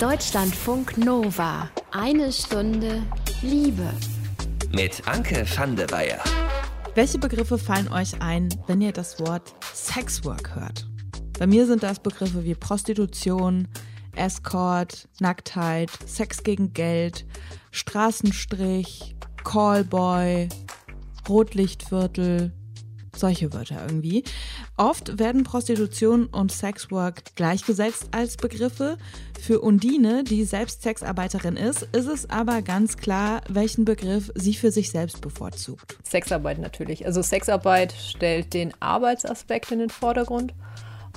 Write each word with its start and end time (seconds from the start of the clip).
Deutschlandfunk 0.00 0.98
Nova. 0.98 1.70
Eine 1.90 2.30
Stunde 2.30 3.02
Liebe. 3.40 3.88
Mit 4.70 5.08
Anke 5.08 5.46
van 5.56 5.74
der 5.74 5.90
Weyer. 5.90 6.22
Welche 6.94 7.18
Begriffe 7.18 7.56
fallen 7.56 7.90
euch 7.90 8.20
ein, 8.20 8.50
wenn 8.66 8.82
ihr 8.82 8.92
das 8.92 9.18
Wort 9.20 9.54
Sexwork 9.72 10.54
hört? 10.54 10.86
Bei 11.38 11.46
mir 11.46 11.66
sind 11.66 11.82
das 11.82 11.98
Begriffe 11.98 12.44
wie 12.44 12.54
Prostitution, 12.54 13.68
Escort, 14.14 15.08
Nacktheit, 15.20 15.88
Sex 16.04 16.42
gegen 16.42 16.74
Geld, 16.74 17.24
Straßenstrich, 17.70 19.16
Callboy, 19.44 20.50
Rotlichtviertel, 21.26 22.52
solche 23.18 23.52
Wörter 23.52 23.82
irgendwie. 23.86 24.24
Oft 24.76 25.18
werden 25.18 25.44
Prostitution 25.44 26.26
und 26.26 26.52
Sexwork 26.52 27.34
gleichgesetzt 27.34 28.08
als 28.10 28.36
Begriffe. 28.36 28.98
Für 29.40 29.60
Undine, 29.60 30.24
die 30.24 30.44
selbst 30.44 30.82
Sexarbeiterin 30.82 31.56
ist, 31.56 31.82
ist 31.92 32.06
es 32.06 32.30
aber 32.30 32.62
ganz 32.62 32.96
klar, 32.96 33.42
welchen 33.48 33.84
Begriff 33.84 34.30
sie 34.34 34.54
für 34.54 34.70
sich 34.70 34.90
selbst 34.90 35.20
bevorzugt. 35.20 35.98
Sexarbeit 36.02 36.58
natürlich. 36.58 37.06
Also 37.06 37.22
Sexarbeit 37.22 37.92
stellt 37.92 38.54
den 38.54 38.72
Arbeitsaspekt 38.80 39.70
in 39.72 39.78
den 39.78 39.90
Vordergrund 39.90 40.54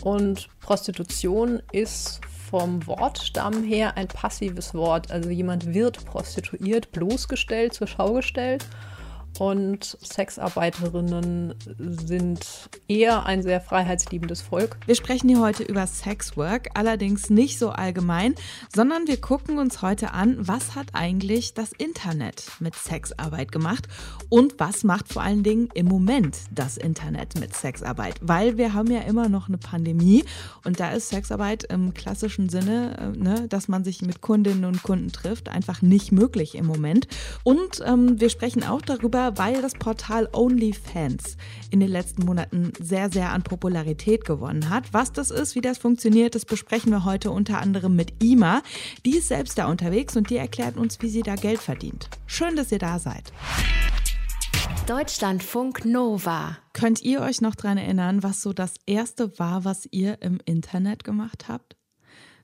und 0.01 0.47
Prostitution 0.61 1.61
ist 1.71 2.21
vom 2.49 2.85
Wortstamm 2.87 3.63
her 3.63 3.95
ein 3.95 4.07
passives 4.07 4.73
Wort. 4.73 5.11
Also 5.11 5.29
jemand 5.29 5.73
wird 5.73 6.03
prostituiert, 6.05 6.91
bloßgestellt, 6.91 7.73
zur 7.73 7.87
Schau 7.87 8.13
gestellt 8.13 8.65
und 9.37 9.97
Sexarbeiterinnen 10.01 11.53
sind 11.77 12.69
eher 12.87 13.25
ein 13.25 13.43
sehr 13.43 13.61
freiheitsliebendes 13.61 14.41
Volk. 14.41 14.77
Wir 14.85 14.95
sprechen 14.95 15.29
hier 15.29 15.39
heute 15.39 15.63
über 15.63 15.85
Sexwork, 15.85 16.69
allerdings 16.73 17.29
nicht 17.29 17.59
so 17.59 17.69
allgemein, 17.69 18.35
sondern 18.73 19.07
wir 19.07 19.21
gucken 19.21 19.59
uns 19.59 19.81
heute 19.81 20.13
an, 20.13 20.37
was 20.39 20.75
hat 20.75 20.87
eigentlich 20.93 21.53
das 21.53 21.71
Internet 21.73 22.45
mit 22.59 22.75
Sexarbeit 22.75 23.51
gemacht 23.51 23.87
und 24.29 24.55
was 24.59 24.83
macht 24.83 25.11
vor 25.11 25.21
allen 25.21 25.43
Dingen 25.43 25.69
im 25.73 25.85
Moment 25.85 26.37
das 26.51 26.77
Internet 26.77 27.39
mit 27.39 27.55
Sexarbeit, 27.55 28.15
weil 28.21 28.57
wir 28.57 28.73
haben 28.73 28.91
ja 28.91 29.01
immer 29.01 29.29
noch 29.29 29.47
eine 29.47 29.57
Pandemie 29.57 30.23
und 30.65 30.79
da 30.79 30.91
ist 30.91 31.09
Sexarbeit 31.09 31.65
im 31.65 31.93
klassischen 31.93 32.49
Sinne, 32.49 32.97
äh, 32.97 33.17
ne, 33.17 33.47
dass 33.47 33.67
man 33.67 33.83
sich 33.83 34.01
mit 34.01 34.21
Kundinnen 34.21 34.65
und 34.65 34.83
Kunden 34.83 35.11
trifft, 35.11 35.49
einfach 35.49 35.81
nicht 35.81 36.11
möglich 36.11 36.55
im 36.55 36.65
Moment. 36.65 37.07
Und 37.43 37.81
ähm, 37.85 38.19
wir 38.19 38.29
sprechen 38.29 38.63
auch 38.63 38.81
darüber, 38.81 39.18
weil 39.19 39.61
das 39.61 39.73
Portal 39.73 40.29
OnlyFans 40.33 41.37
in 41.69 41.79
den 41.79 41.89
letzten 41.89 42.25
Monaten 42.25 42.73
sehr, 42.79 43.09
sehr 43.09 43.31
an 43.31 43.43
Popularität 43.43 44.25
gewonnen 44.25 44.69
hat. 44.69 44.93
Was 44.93 45.11
das 45.11 45.31
ist, 45.31 45.55
wie 45.55 45.61
das 45.61 45.77
funktioniert, 45.77 46.35
das 46.35 46.45
besprechen 46.45 46.91
wir 46.91 47.05
heute 47.05 47.31
unter 47.31 47.59
anderem 47.59 47.95
mit 47.95 48.23
Ima. 48.23 48.61
Die 49.05 49.17
ist 49.17 49.27
selbst 49.27 49.57
da 49.57 49.67
unterwegs 49.67 50.15
und 50.17 50.29
die 50.29 50.37
erklärt 50.37 50.77
uns, 50.77 51.01
wie 51.01 51.09
sie 51.09 51.21
da 51.21 51.35
Geld 51.35 51.59
verdient. 51.59 52.09
Schön, 52.25 52.55
dass 52.55 52.71
ihr 52.71 52.79
da 52.79 52.99
seid. 52.99 53.31
Deutschlandfunk 54.87 55.85
Nova. 55.85 56.57
Könnt 56.73 57.01
ihr 57.01 57.21
euch 57.21 57.41
noch 57.41 57.55
daran 57.55 57.77
erinnern, 57.77 58.23
was 58.23 58.41
so 58.41 58.53
das 58.53 58.73
erste 58.87 59.37
war, 59.37 59.63
was 59.65 59.87
ihr 59.91 60.21
im 60.21 60.39
Internet 60.45 61.03
gemacht 61.03 61.45
habt? 61.47 61.78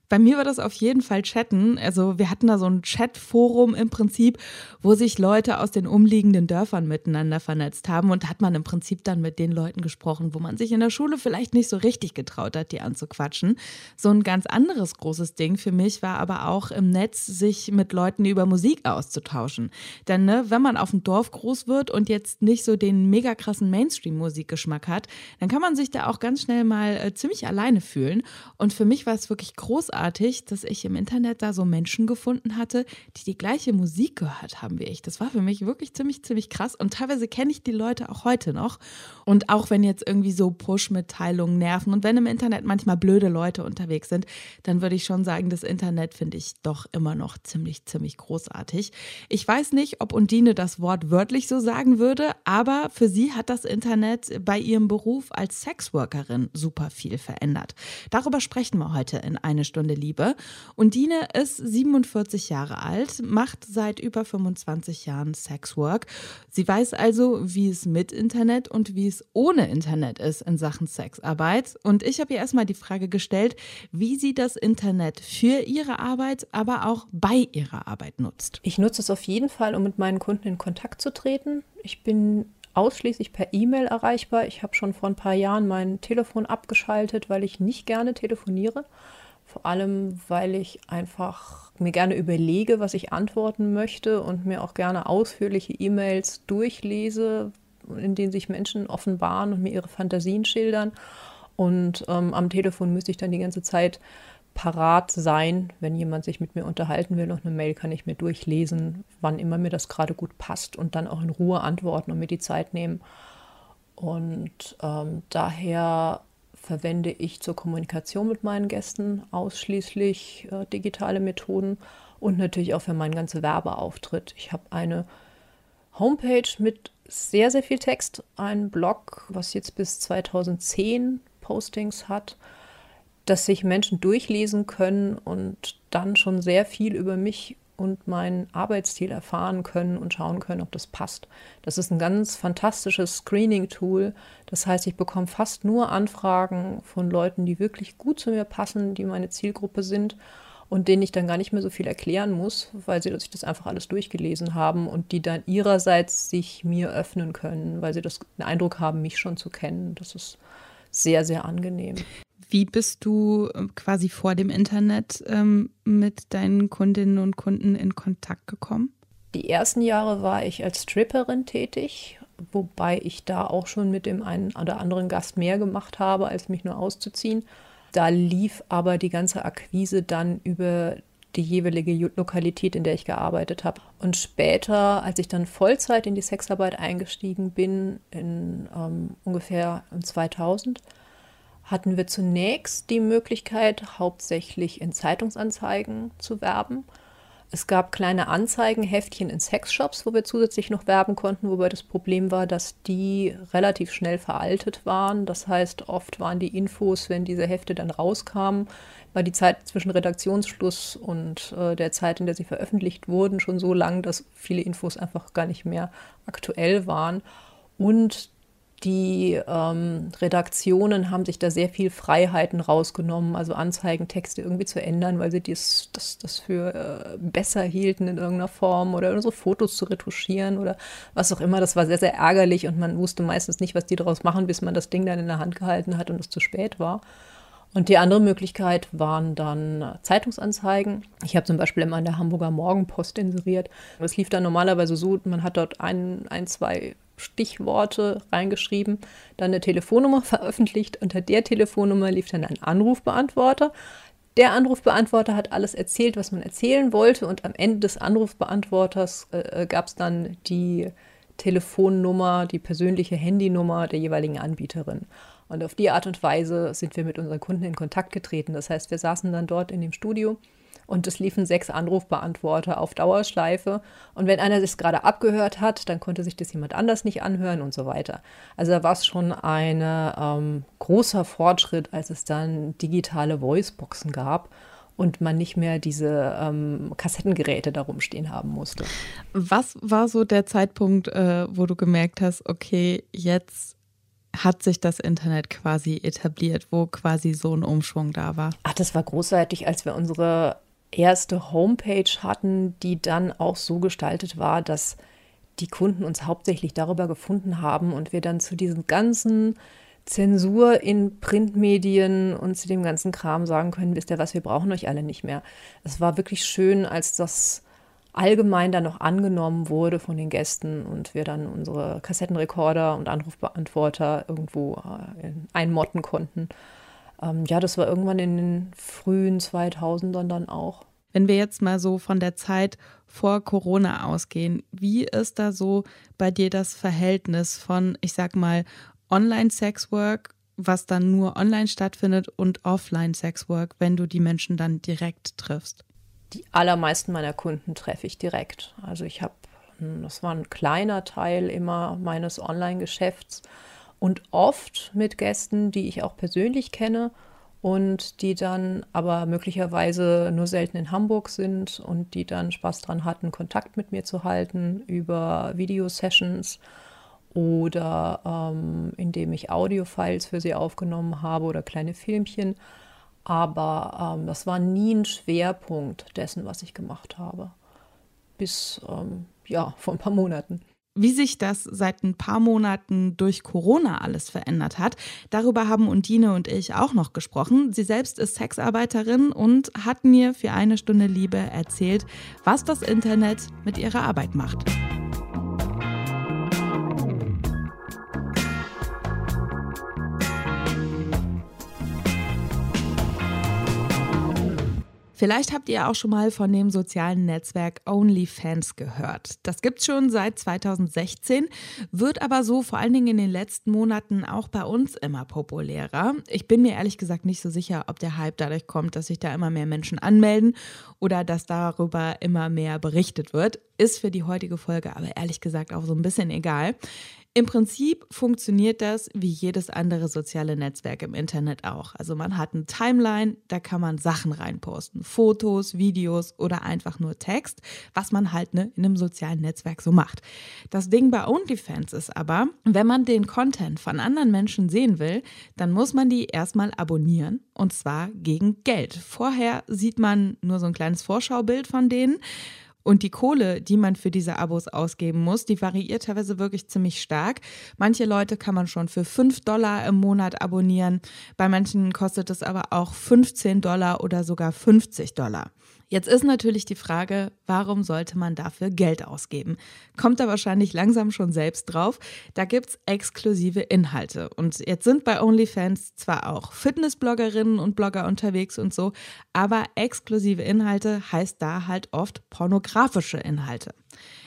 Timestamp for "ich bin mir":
416.27-416.73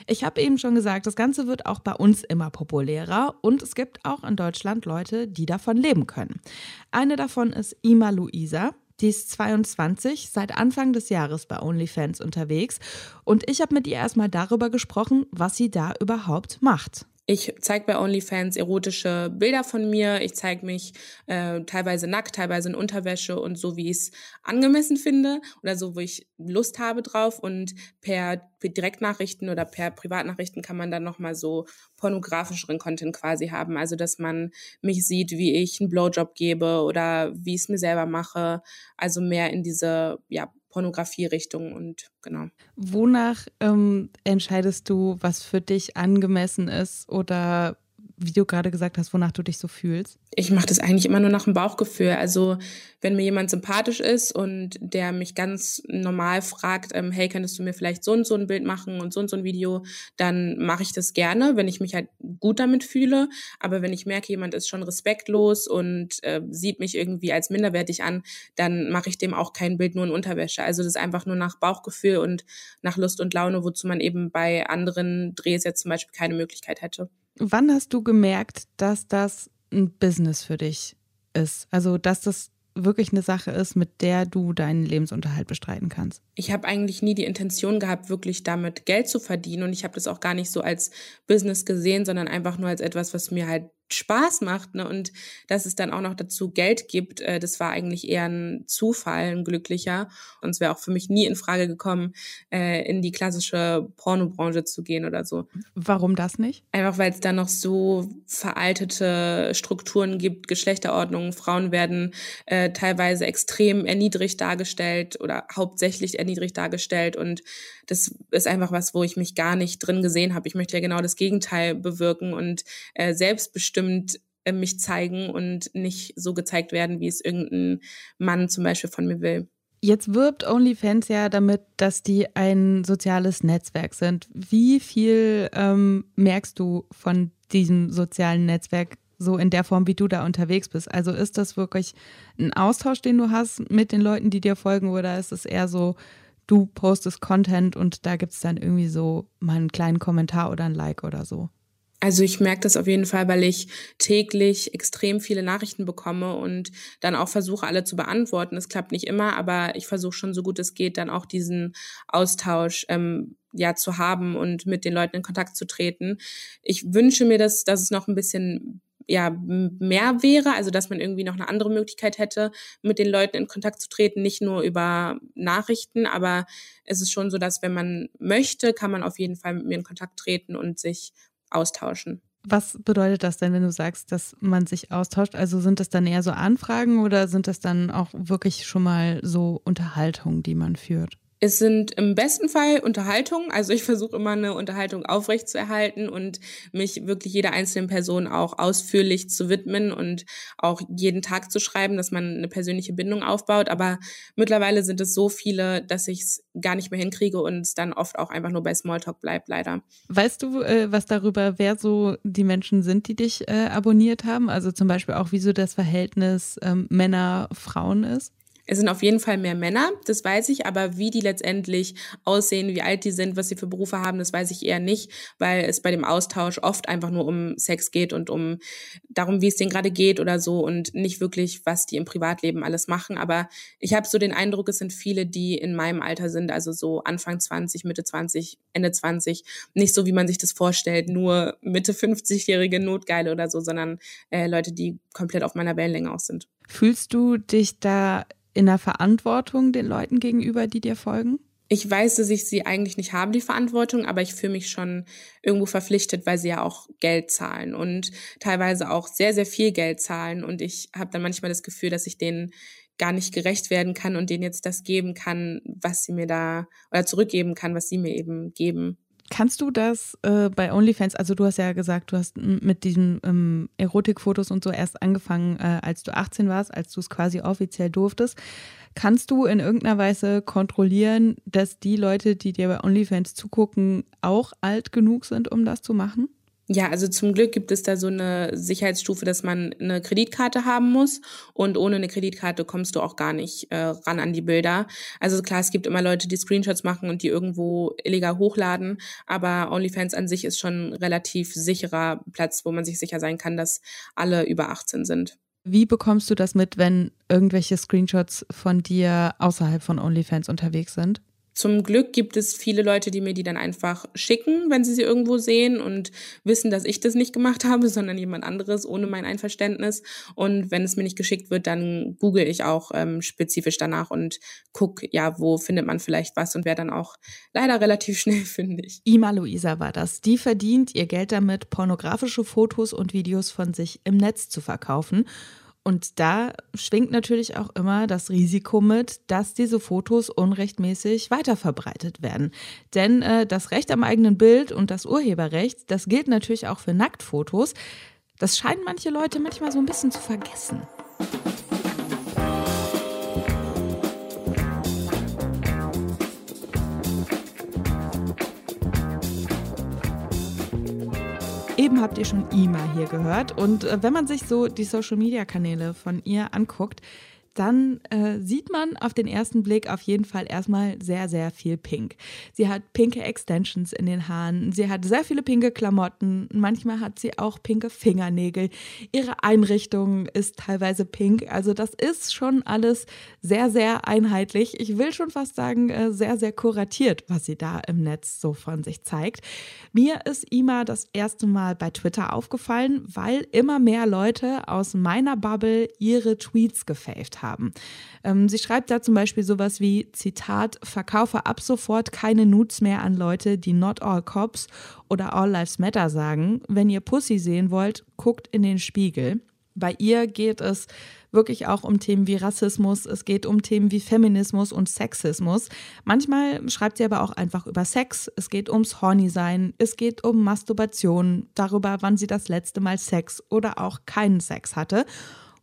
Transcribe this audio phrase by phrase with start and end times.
[0.07, 3.75] Ich habe eben schon gesagt, das Ganze wird auch bei uns immer populärer und es
[3.75, 6.41] gibt auch in Deutschland Leute, die davon leben können.
[6.89, 8.71] Eine davon ist Ima Luisa.
[9.01, 12.79] Die ist 22, seit Anfang des Jahres bei OnlyFans unterwegs
[13.23, 17.05] und ich habe mit ihr erstmal darüber gesprochen, was sie da überhaupt macht.
[17.31, 20.19] Ich zeige bei OnlyFans erotische Bilder von mir.
[20.23, 20.93] Ich zeige mich
[21.27, 25.95] äh, teilweise nackt, teilweise in Unterwäsche und so, wie ich es angemessen finde oder so,
[25.95, 27.37] wo ich Lust habe drauf.
[27.37, 31.67] Und per, Direktnachrichten oder per Privatnachrichten kann man dann nochmal so
[31.97, 33.77] pornografischeren Content quasi haben.
[33.77, 34.49] Also, dass man
[34.81, 38.63] mich sieht, wie ich einen Blowjob gebe oder wie ich es mir selber mache.
[38.97, 42.47] Also mehr in diese, ja, Pornografie-Richtung und genau.
[42.75, 47.77] Wonach ähm, entscheidest du, was für dich angemessen ist oder
[48.19, 50.19] wie du gerade gesagt hast, wonach du dich so fühlst?
[50.35, 52.11] Ich mache das eigentlich immer nur nach dem Bauchgefühl.
[52.11, 52.57] Also
[53.01, 57.63] wenn mir jemand sympathisch ist und der mich ganz normal fragt, ähm, hey, könntest du
[57.63, 59.85] mir vielleicht so und so ein Bild machen und so und so ein Video,
[60.17, 62.09] dann mache ich das gerne, wenn ich mich halt
[62.39, 63.29] gut damit fühle.
[63.59, 68.03] Aber wenn ich merke, jemand ist schon respektlos und äh, sieht mich irgendwie als minderwertig
[68.03, 68.23] an,
[68.55, 70.63] dann mache ich dem auch kein Bild nur in Unterwäsche.
[70.63, 72.43] Also das ist einfach nur nach Bauchgefühl und
[72.81, 76.81] nach Lust und Laune, wozu man eben bei anderen Drehs jetzt zum Beispiel keine Möglichkeit
[76.81, 77.09] hätte.
[77.39, 80.95] Wann hast du gemerkt, dass das ein Business für dich
[81.33, 81.67] ist?
[81.71, 86.21] Also, dass das wirklich eine Sache ist, mit der du deinen Lebensunterhalt bestreiten kannst?
[86.35, 89.95] Ich habe eigentlich nie die Intention gehabt, wirklich damit Geld zu verdienen und ich habe
[89.95, 90.91] das auch gar nicht so als
[91.27, 94.87] Business gesehen, sondern einfach nur als etwas, was mir halt Spaß macht ne?
[94.87, 95.11] und
[95.47, 99.31] dass es dann auch noch dazu Geld gibt, äh, das war eigentlich eher ein Zufall,
[99.31, 100.09] ein glücklicher.
[100.41, 102.13] Und es wäre auch für mich nie in Frage gekommen,
[102.51, 105.47] äh, in die klassische Pornobranche zu gehen oder so.
[105.75, 106.63] Warum das nicht?
[106.71, 111.33] Einfach weil es da noch so veraltete Strukturen gibt, Geschlechterordnungen.
[111.33, 112.13] Frauen werden
[112.45, 117.41] äh, teilweise extrem erniedrigt dargestellt oder hauptsächlich erniedrigt dargestellt und
[117.89, 120.47] das ist einfach was, wo ich mich gar nicht drin gesehen habe.
[120.47, 126.13] Ich möchte ja genau das Gegenteil bewirken und äh, selbstbestimmt äh, mich zeigen und nicht
[126.15, 127.81] so gezeigt werden, wie es irgendein
[128.19, 129.47] Mann zum Beispiel von mir will.
[129.81, 134.27] Jetzt wirbt OnlyFans ja damit, dass die ein soziales Netzwerk sind.
[134.33, 140.07] Wie viel ähm, merkst du von diesem sozialen Netzwerk so in der Form, wie du
[140.07, 140.93] da unterwegs bist?
[140.93, 141.93] Also ist das wirklich
[142.37, 145.67] ein Austausch, den du hast mit den Leuten, die dir folgen, oder ist es eher
[145.67, 145.95] so,
[146.49, 150.65] du postest Content und da gibt es dann irgendwie so mal einen kleinen Kommentar oder
[150.65, 151.49] ein Like oder so?
[152.01, 156.71] Also ich merke das auf jeden Fall, weil ich täglich extrem viele Nachrichten bekomme und
[157.01, 158.55] dann auch versuche, alle zu beantworten.
[158.55, 161.75] Es klappt nicht immer, aber ich versuche schon so gut es geht, dann auch diesen
[162.07, 166.17] Austausch ähm, ja zu haben und mit den Leuten in Kontakt zu treten.
[166.63, 170.99] Ich wünsche mir, dass, dass es noch ein bisschen ja mehr wäre, also dass man
[170.99, 172.51] irgendwie noch eine andere Möglichkeit hätte,
[172.81, 176.45] mit den Leuten in Kontakt zu treten, nicht nur über Nachrichten, aber
[176.85, 179.75] es ist schon so, dass wenn man möchte, kann man auf jeden Fall mit mir
[179.75, 181.11] in Kontakt treten und sich
[181.49, 182.21] austauschen.
[182.43, 185.35] Was bedeutet das denn, wenn du sagst, dass man sich austauscht?
[185.35, 189.19] Also sind das dann eher so Anfragen oder sind das dann auch wirklich schon mal
[189.23, 191.17] so Unterhaltungen, die man führt?
[191.41, 193.49] Es sind im besten Fall Unterhaltungen.
[193.49, 196.39] Also ich versuche immer eine Unterhaltung aufrechtzuerhalten und
[196.73, 200.25] mich wirklich jeder einzelnen Person auch ausführlich zu widmen und
[200.57, 203.69] auch jeden Tag zu schreiben, dass man eine persönliche Bindung aufbaut.
[203.69, 203.99] Aber
[204.35, 207.93] mittlerweile sind es so viele, dass ich es gar nicht mehr hinkriege und es dann
[207.93, 209.81] oft auch einfach nur bei Smalltalk bleibt, leider.
[210.09, 214.49] Weißt du äh, was darüber, wer so die Menschen sind, die dich äh, abonniert haben?
[214.49, 218.33] Also zum Beispiel auch, wie so das Verhältnis ähm, Männer-Frauen ist?
[218.71, 222.75] Es sind auf jeden Fall mehr Männer, das weiß ich, aber wie die letztendlich aussehen,
[222.75, 225.09] wie alt die sind, was sie für Berufe haben, das weiß ich eher nicht,
[225.39, 228.59] weil es bei dem Austausch oft einfach nur um Sex geht und um
[229.09, 232.63] darum, wie es denen gerade geht oder so und nicht wirklich, was die im Privatleben
[232.63, 233.17] alles machen.
[233.17, 233.49] Aber
[233.79, 237.01] ich habe so den Eindruck, es sind viele, die in meinem Alter sind, also so
[237.03, 241.93] Anfang 20, Mitte 20, Ende 20, nicht so, wie man sich das vorstellt, nur Mitte
[241.93, 243.97] 50-jährige Notgeile oder so, sondern
[244.29, 246.47] äh, Leute, die komplett auf meiner Wellenlänge auch sind.
[246.67, 248.27] Fühlst du dich da
[248.59, 251.39] in der Verantwortung den Leuten gegenüber, die dir folgen?
[251.69, 255.05] Ich weiß, dass ich sie eigentlich nicht habe, die Verantwortung, aber ich fühle mich schon
[255.41, 258.11] irgendwo verpflichtet, weil sie ja auch Geld zahlen und
[258.41, 260.43] teilweise auch sehr, sehr viel Geld zahlen.
[260.43, 262.51] Und ich habe dann manchmal das Gefühl, dass ich denen
[262.97, 266.67] gar nicht gerecht werden kann und denen jetzt das geben kann, was sie mir da
[266.91, 268.97] oder zurückgeben kann, was sie mir eben geben.
[269.29, 273.19] Kannst du das äh, bei OnlyFans, also du hast ja gesagt, du hast mit diesen
[273.23, 277.41] ähm, Erotikfotos und so erst angefangen, äh, als du 18 warst, als du es quasi
[277.41, 278.37] offiziell durftest.
[278.95, 284.53] Kannst du in irgendeiner Weise kontrollieren, dass die Leute, die dir bei OnlyFans zugucken, auch
[284.61, 286.29] alt genug sind, um das zu machen?
[286.71, 290.91] Ja, also zum Glück gibt es da so eine Sicherheitsstufe, dass man eine Kreditkarte haben
[290.91, 291.19] muss
[291.55, 294.85] und ohne eine Kreditkarte kommst du auch gar nicht äh, ran an die Bilder.
[295.19, 299.71] Also klar, es gibt immer Leute, die Screenshots machen und die irgendwo illegal hochladen, aber
[299.71, 303.57] OnlyFans an sich ist schon ein relativ sicherer Platz, wo man sich sicher sein kann,
[303.57, 303.81] dass
[304.13, 305.39] alle über 18 sind.
[305.63, 311.19] Wie bekommst du das mit, wenn irgendwelche Screenshots von dir außerhalb von OnlyFans unterwegs sind?
[311.59, 315.01] Zum Glück gibt es viele Leute, die mir die dann einfach schicken, wenn sie sie
[315.01, 316.09] irgendwo sehen und
[316.45, 320.01] wissen, dass ich das nicht gemacht habe, sondern jemand anderes ohne mein Einverständnis.
[320.35, 324.39] Und wenn es mir nicht geschickt wird, dann google ich auch ähm, spezifisch danach und
[324.71, 327.17] guck, ja, wo findet man vielleicht was und wer dann auch
[327.53, 329.01] leider relativ schnell finde ich.
[329.03, 330.21] Ima Luisa war das.
[330.21, 335.25] Die verdient ihr Geld damit, pornografische Fotos und Videos von sich im Netz zu verkaufen.
[335.89, 342.51] Und da schwingt natürlich auch immer das Risiko mit, dass diese Fotos unrechtmäßig weiterverbreitet werden.
[342.93, 346.93] Denn äh, das Recht am eigenen Bild und das Urheberrecht, das gilt natürlich auch für
[346.93, 347.73] Nacktfotos.
[348.37, 350.83] Das scheinen manche Leute manchmal so ein bisschen zu vergessen.
[361.99, 363.57] Habt ihr schon Ima hier gehört.
[363.57, 367.01] Und äh, wenn man sich so die Social-Media-Kanäle von ihr anguckt,
[367.53, 371.77] dann äh, sieht man auf den ersten Blick auf jeden Fall erstmal sehr, sehr viel
[371.77, 372.15] Pink.
[372.53, 377.19] Sie hat pinke Extensions in den Haaren, sie hat sehr viele pinke Klamotten, manchmal hat
[377.19, 378.69] sie auch pinke Fingernägel.
[379.11, 383.05] Ihre Einrichtung ist teilweise pink, also das ist schon alles
[383.41, 384.79] sehr, sehr einheitlich.
[384.79, 388.53] Ich will schon fast sagen, äh, sehr, sehr kuratiert, was sie da im Netz so
[388.53, 389.41] von sich zeigt.
[389.93, 395.35] Mir ist Ima das erste Mal bei Twitter aufgefallen, weil immer mehr Leute aus meiner
[395.35, 397.71] Bubble ihre Tweets gefaved haben.
[398.23, 403.01] Ähm, sie schreibt da zum Beispiel sowas wie, Zitat, verkaufe ab sofort keine Nudes mehr
[403.01, 404.67] an Leute, die not all cops
[405.09, 406.61] oder all lives matter sagen.
[406.67, 409.41] Wenn ihr Pussy sehen wollt, guckt in den Spiegel.
[409.75, 410.87] Bei ihr geht es
[411.31, 415.69] wirklich auch um Themen wie Rassismus, es geht um Themen wie Feminismus und Sexismus.
[416.03, 420.43] Manchmal schreibt sie aber auch einfach über Sex, es geht ums Horny-Sein, es geht um
[420.43, 425.05] Masturbation, darüber, wann sie das letzte Mal Sex oder auch keinen Sex hatte.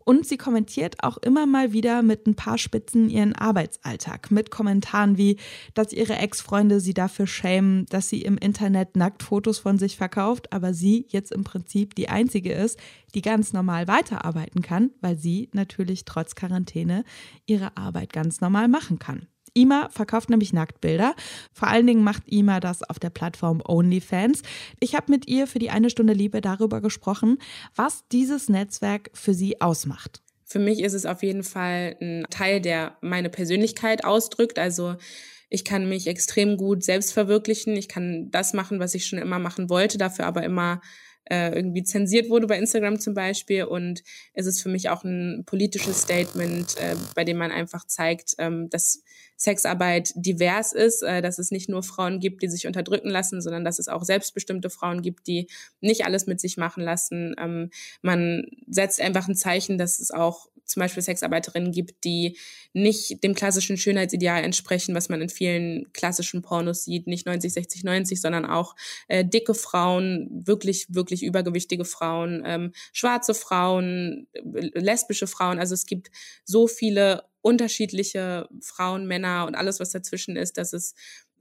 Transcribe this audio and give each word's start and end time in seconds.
Und 0.09 0.25
sie 0.25 0.37
kommentiert 0.37 1.03
auch 1.03 1.17
immer 1.17 1.47
mal 1.47 1.73
wieder 1.73 2.01
mit 2.01 2.29
ein 2.29 2.37
paar 2.37 2.59
Spitzen 2.59 3.11
ihren 3.11 3.35
Arbeitsalltag. 3.35 4.31
Mit 4.31 4.53
Kommentaren 4.53 5.19
wie, 5.19 5.37
dass 5.75 5.93
ihre 5.93 6.15
Ex-Freunde 6.15 6.79
sie 6.79 6.95
dafür 6.95 7.27
schämen, 7.27 7.87
dass 7.87 8.09
sie 8.09 8.23
im 8.23 8.39
Internet 8.39 8.95
nackt 8.95 9.25
Fotos 9.25 9.59
von 9.59 9.79
sich 9.79 9.97
verkauft, 9.97 10.53
aber 10.53 10.75
sie 10.75 11.07
jetzt 11.09 11.33
im 11.33 11.43
Prinzip 11.43 11.97
die 11.97 12.09
einzige 12.09 12.53
ist, 12.53 12.79
die 13.17 13.21
ganz 13.21 13.53
normal 13.53 13.89
weiterarbeiten 13.89 14.63
kann, 14.63 14.93
weil 15.01 15.17
sie 15.17 15.51
natürlich 15.53 16.05
trotz 16.05 16.37
Quarantäne 16.37 17.03
ihre 17.45 17.77
Arbeit 17.77 18.13
ganz 18.13 18.41
normal 18.41 18.69
machen 18.69 19.01
kann. 19.01 19.27
Ima 19.57 19.89
verkauft 19.91 20.31
nämlich 20.31 20.53
Nacktbilder. 20.53 21.15
Vor 21.53 21.69
allen 21.69 21.87
Dingen 21.87 22.05
macht 22.05 22.23
Ima 22.27 22.61
das 22.61 22.83
auf 22.83 22.99
der 22.99 23.11
Plattform 23.11 23.63
OnlyFans. 23.67 24.43
Ich 24.81 24.95
habe 24.95 25.11
mit 25.11 25.27
ihr 25.27 25.47
für 25.47 25.59
die 25.59 25.71
eine 25.71 25.91
Stunde 25.91 26.13
Liebe 26.13 26.41
darüber 26.41 26.81
gesprochen, 26.81 27.39
was 27.75 28.05
dieses 28.13 28.49
Netzwerk 28.49 29.11
für 29.15 29.35
sie 29.35 29.61
ausmacht. 29.61 30.21
Für 30.45 30.59
mich 30.59 30.81
ist 30.81 30.93
es 30.93 31.07
auf 31.07 31.23
jeden 31.23 31.43
Fall 31.43 31.97
ein 32.01 32.25
Teil, 32.31 32.61
der 32.61 32.99
meine 33.01 33.31
Persönlichkeit 33.31 34.05
ausdrückt. 34.05 34.59
Also 34.59 34.97
ich 35.49 35.65
kann 35.65 35.89
mich 35.89 36.07
extrem 36.07 36.57
gut 36.57 36.85
selbst 36.85 37.13
verwirklichen. 37.13 37.77
Ich 37.77 37.89
kann 37.89 38.31
das 38.31 38.53
machen, 38.53 38.79
was 38.79 38.95
ich 38.95 39.07
schon 39.07 39.19
immer 39.19 39.39
machen 39.39 39.71
wollte, 39.71 39.99
dafür 39.99 40.27
aber 40.27 40.43
immer 40.43 40.81
äh, 41.31 41.55
irgendwie 41.55 41.83
zensiert 41.83 42.31
wurde 42.31 42.47
bei 42.47 42.59
Instagram 42.59 43.01
zum 43.01 43.15
Beispiel. 43.15 43.65
Und 43.65 44.03
es 44.35 44.47
ist 44.47 44.61
für 44.63 44.69
mich 44.69 44.89
auch 44.89 45.05
ein 45.05 45.45
politisches 45.47 46.03
Statement, 46.03 46.77
äh, 46.79 46.95
bei 47.15 47.25
dem 47.25 47.39
man 47.39 47.51
einfach 47.51 47.87
zeigt, 47.87 48.35
ähm, 48.39 48.69
dass 48.71 49.03
Sexarbeit 49.37 50.13
divers 50.15 50.73
ist, 50.73 51.03
äh, 51.03 51.23
dass 51.23 51.39
es 51.39 51.51
nicht 51.51 51.69
nur 51.69 51.83
Frauen 51.83 52.21
gibt, 52.21 52.43
die 52.43 52.49
sich 52.49 52.67
unterdrücken 52.67 53.11
lassen, 53.11 53.41
sondern 53.41 53.65
dass 53.65 53.79
es 53.79 53.89
auch 53.89 54.05
selbstbestimmte 54.05 54.71
Frauen 54.71 55.03
gibt, 55.03 55.27
die 55.27 55.49
nicht 55.81 56.05
alles 56.05 56.27
mit 56.27 56.41
sich 56.41 56.57
machen 56.57 56.83
lassen. 56.83 57.35
Ähm, 57.39 57.71
man 58.03 58.47
setzt 58.69 59.01
einfach 59.01 59.29
ein 59.29 59.37
Zeichen, 59.37 59.79
dass 59.79 59.99
es 59.99 60.11
auch 60.11 60.49
zum 60.67 60.81
Beispiel 60.81 61.03
Sexarbeiterinnen 61.03 61.73
gibt, 61.73 62.05
die 62.05 62.37
nicht 62.73 63.23
dem 63.23 63.35
klassischen 63.35 63.77
Schönheitsideal 63.77 64.43
entsprechen, 64.43 64.95
was 64.95 65.09
man 65.09 65.23
in 65.23 65.29
vielen 65.29 65.93
klassischen 65.93 66.43
Pornos 66.43 66.85
sieht, 66.85 67.07
nicht 67.07 67.25
90, 67.25 67.53
60, 67.53 67.85
90, 67.85 68.21
sondern 68.21 68.45
auch 68.45 68.75
äh, 69.09 69.25
dicke 69.25 69.55
Frauen, 69.55 70.29
wirklich, 70.31 70.87
wirklich 70.91 71.23
übergewichtige 71.23 71.85
Frauen, 71.85 72.43
ähm, 72.45 72.73
schwarze 72.93 73.35
Frauen, 73.35 74.27
lesbische 74.43 75.27
Frauen. 75.27 75.59
Also 75.59 75.75
es 75.75 75.87
gibt 75.87 76.11
so 76.45 76.67
viele 76.67 77.23
unterschiedliche 77.47 78.49
Frauen, 78.61 79.07
Männer 79.07 79.47
und 79.47 79.55
alles, 79.55 79.79
was 79.79 79.91
dazwischen 79.91 80.35
ist, 80.35 80.59
dass 80.59 80.73
es 80.73 80.95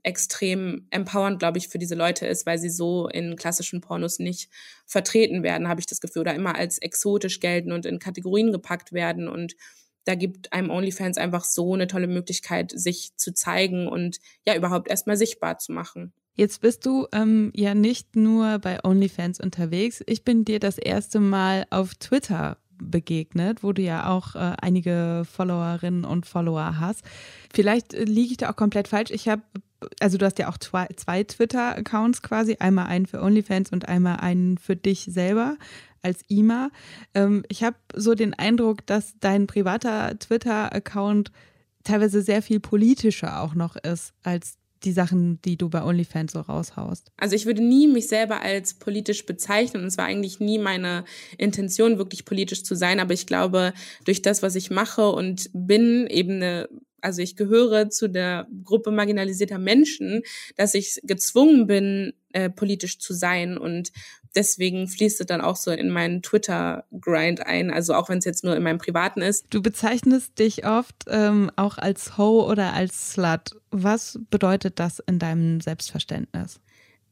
extrem 0.04 0.86
empowernd, 0.90 1.40
glaube 1.40 1.58
ich, 1.58 1.66
für 1.66 1.80
diese 1.80 1.96
Leute 1.96 2.28
ist, 2.28 2.46
weil 2.46 2.58
sie 2.58 2.70
so 2.70 3.08
in 3.08 3.34
klassischen 3.34 3.80
Pornos 3.80 4.20
nicht 4.20 4.48
vertreten 4.86 5.42
werden, 5.42 5.66
habe 5.66 5.80
ich 5.80 5.86
das 5.86 6.00
Gefühl, 6.00 6.20
oder 6.20 6.34
immer 6.36 6.54
als 6.54 6.78
exotisch 6.78 7.40
gelten 7.40 7.72
und 7.72 7.86
in 7.86 7.98
Kategorien 7.98 8.52
gepackt 8.52 8.92
werden. 8.92 9.26
Und 9.26 9.56
da 10.04 10.14
gibt 10.14 10.52
einem 10.52 10.70
OnlyFans 10.70 11.18
einfach 11.18 11.42
so 11.42 11.74
eine 11.74 11.88
tolle 11.88 12.06
Möglichkeit, 12.06 12.70
sich 12.72 13.16
zu 13.16 13.34
zeigen 13.34 13.88
und 13.88 14.20
ja, 14.46 14.54
überhaupt 14.54 14.88
erstmal 14.88 15.16
sichtbar 15.16 15.58
zu 15.58 15.72
machen. 15.72 16.12
Jetzt 16.36 16.60
bist 16.60 16.86
du 16.86 17.08
ähm, 17.10 17.50
ja 17.52 17.74
nicht 17.74 18.14
nur 18.14 18.60
bei 18.60 18.84
OnlyFans 18.84 19.40
unterwegs. 19.40 20.04
Ich 20.06 20.22
bin 20.22 20.44
dir 20.44 20.60
das 20.60 20.78
erste 20.78 21.18
Mal 21.18 21.66
auf 21.70 21.96
Twitter 21.96 22.58
begegnet, 22.78 23.62
wo 23.62 23.72
du 23.72 23.82
ja 23.82 24.08
auch 24.08 24.34
äh, 24.34 24.54
einige 24.60 25.22
Followerinnen 25.30 26.04
und 26.04 26.26
Follower 26.26 26.78
hast. 26.78 27.04
Vielleicht 27.52 27.94
äh, 27.94 28.04
liege 28.04 28.32
ich 28.32 28.36
da 28.36 28.50
auch 28.50 28.56
komplett 28.56 28.88
falsch. 28.88 29.10
Ich 29.10 29.28
habe, 29.28 29.42
also 30.00 30.18
du 30.18 30.26
hast 30.26 30.38
ja 30.38 30.48
auch 30.48 30.58
zwei, 30.58 30.86
zwei 30.96 31.24
Twitter-Accounts 31.24 32.22
quasi, 32.22 32.56
einmal 32.58 32.86
einen 32.86 33.06
für 33.06 33.22
OnlyFans 33.22 33.70
und 33.72 33.88
einmal 33.88 34.16
einen 34.16 34.58
für 34.58 34.76
dich 34.76 35.08
selber 35.10 35.56
als 36.02 36.22
IMA. 36.28 36.70
Ähm, 37.14 37.44
ich 37.48 37.64
habe 37.64 37.76
so 37.94 38.14
den 38.14 38.34
Eindruck, 38.34 38.86
dass 38.86 39.14
dein 39.20 39.46
privater 39.46 40.18
Twitter-Account 40.18 41.32
teilweise 41.84 42.22
sehr 42.22 42.42
viel 42.42 42.60
politischer 42.60 43.40
auch 43.40 43.54
noch 43.54 43.76
ist 43.76 44.12
als 44.22 44.58
die 44.86 44.92
Sachen, 44.92 45.40
die 45.42 45.56
du 45.56 45.68
bei 45.68 45.82
OnlyFans 45.82 46.32
so 46.32 46.40
raushaust? 46.40 47.12
Also 47.16 47.36
ich 47.36 47.44
würde 47.44 47.62
nie 47.62 47.88
mich 47.88 48.08
selber 48.08 48.40
als 48.40 48.74
politisch 48.74 49.26
bezeichnen 49.26 49.82
und 49.82 49.88
es 49.88 49.98
war 49.98 50.06
eigentlich 50.06 50.40
nie 50.40 50.58
meine 50.58 51.04
Intention, 51.36 51.98
wirklich 51.98 52.24
politisch 52.24 52.64
zu 52.64 52.74
sein. 52.74 53.00
Aber 53.00 53.12
ich 53.12 53.26
glaube, 53.26 53.74
durch 54.04 54.22
das, 54.22 54.42
was 54.42 54.54
ich 54.54 54.70
mache 54.70 55.10
und 55.10 55.50
bin, 55.52 56.06
eben 56.06 56.36
eine 56.36 56.68
also 57.02 57.22
ich 57.22 57.36
gehöre 57.36 57.88
zu 57.88 58.08
der 58.08 58.48
Gruppe 58.64 58.90
marginalisierter 58.90 59.58
Menschen, 59.58 60.22
dass 60.56 60.74
ich 60.74 60.98
gezwungen 61.04 61.68
bin, 61.68 62.14
äh, 62.32 62.50
politisch 62.50 62.98
zu 62.98 63.14
sein 63.14 63.56
und 63.58 63.92
deswegen 64.36 64.86
fließt 64.86 65.20
es 65.20 65.26
dann 65.26 65.40
auch 65.40 65.56
so 65.56 65.70
in 65.70 65.90
meinen 65.90 66.22
Twitter-Grind 66.22 67.46
ein, 67.46 67.70
also 67.70 67.94
auch 67.94 68.08
wenn 68.08 68.18
es 68.18 68.24
jetzt 68.24 68.44
nur 68.44 68.54
in 68.54 68.62
meinem 68.62 68.78
privaten 68.78 69.22
ist. 69.22 69.46
Du 69.50 69.62
bezeichnest 69.62 70.38
dich 70.38 70.66
oft 70.66 71.04
ähm, 71.08 71.50
auch 71.56 71.78
als 71.78 72.18
Ho 72.18 72.48
oder 72.48 72.74
als 72.74 73.12
Slut. 73.12 73.56
Was 73.70 74.18
bedeutet 74.30 74.78
das 74.78 75.00
in 75.00 75.18
deinem 75.18 75.60
Selbstverständnis? 75.60 76.60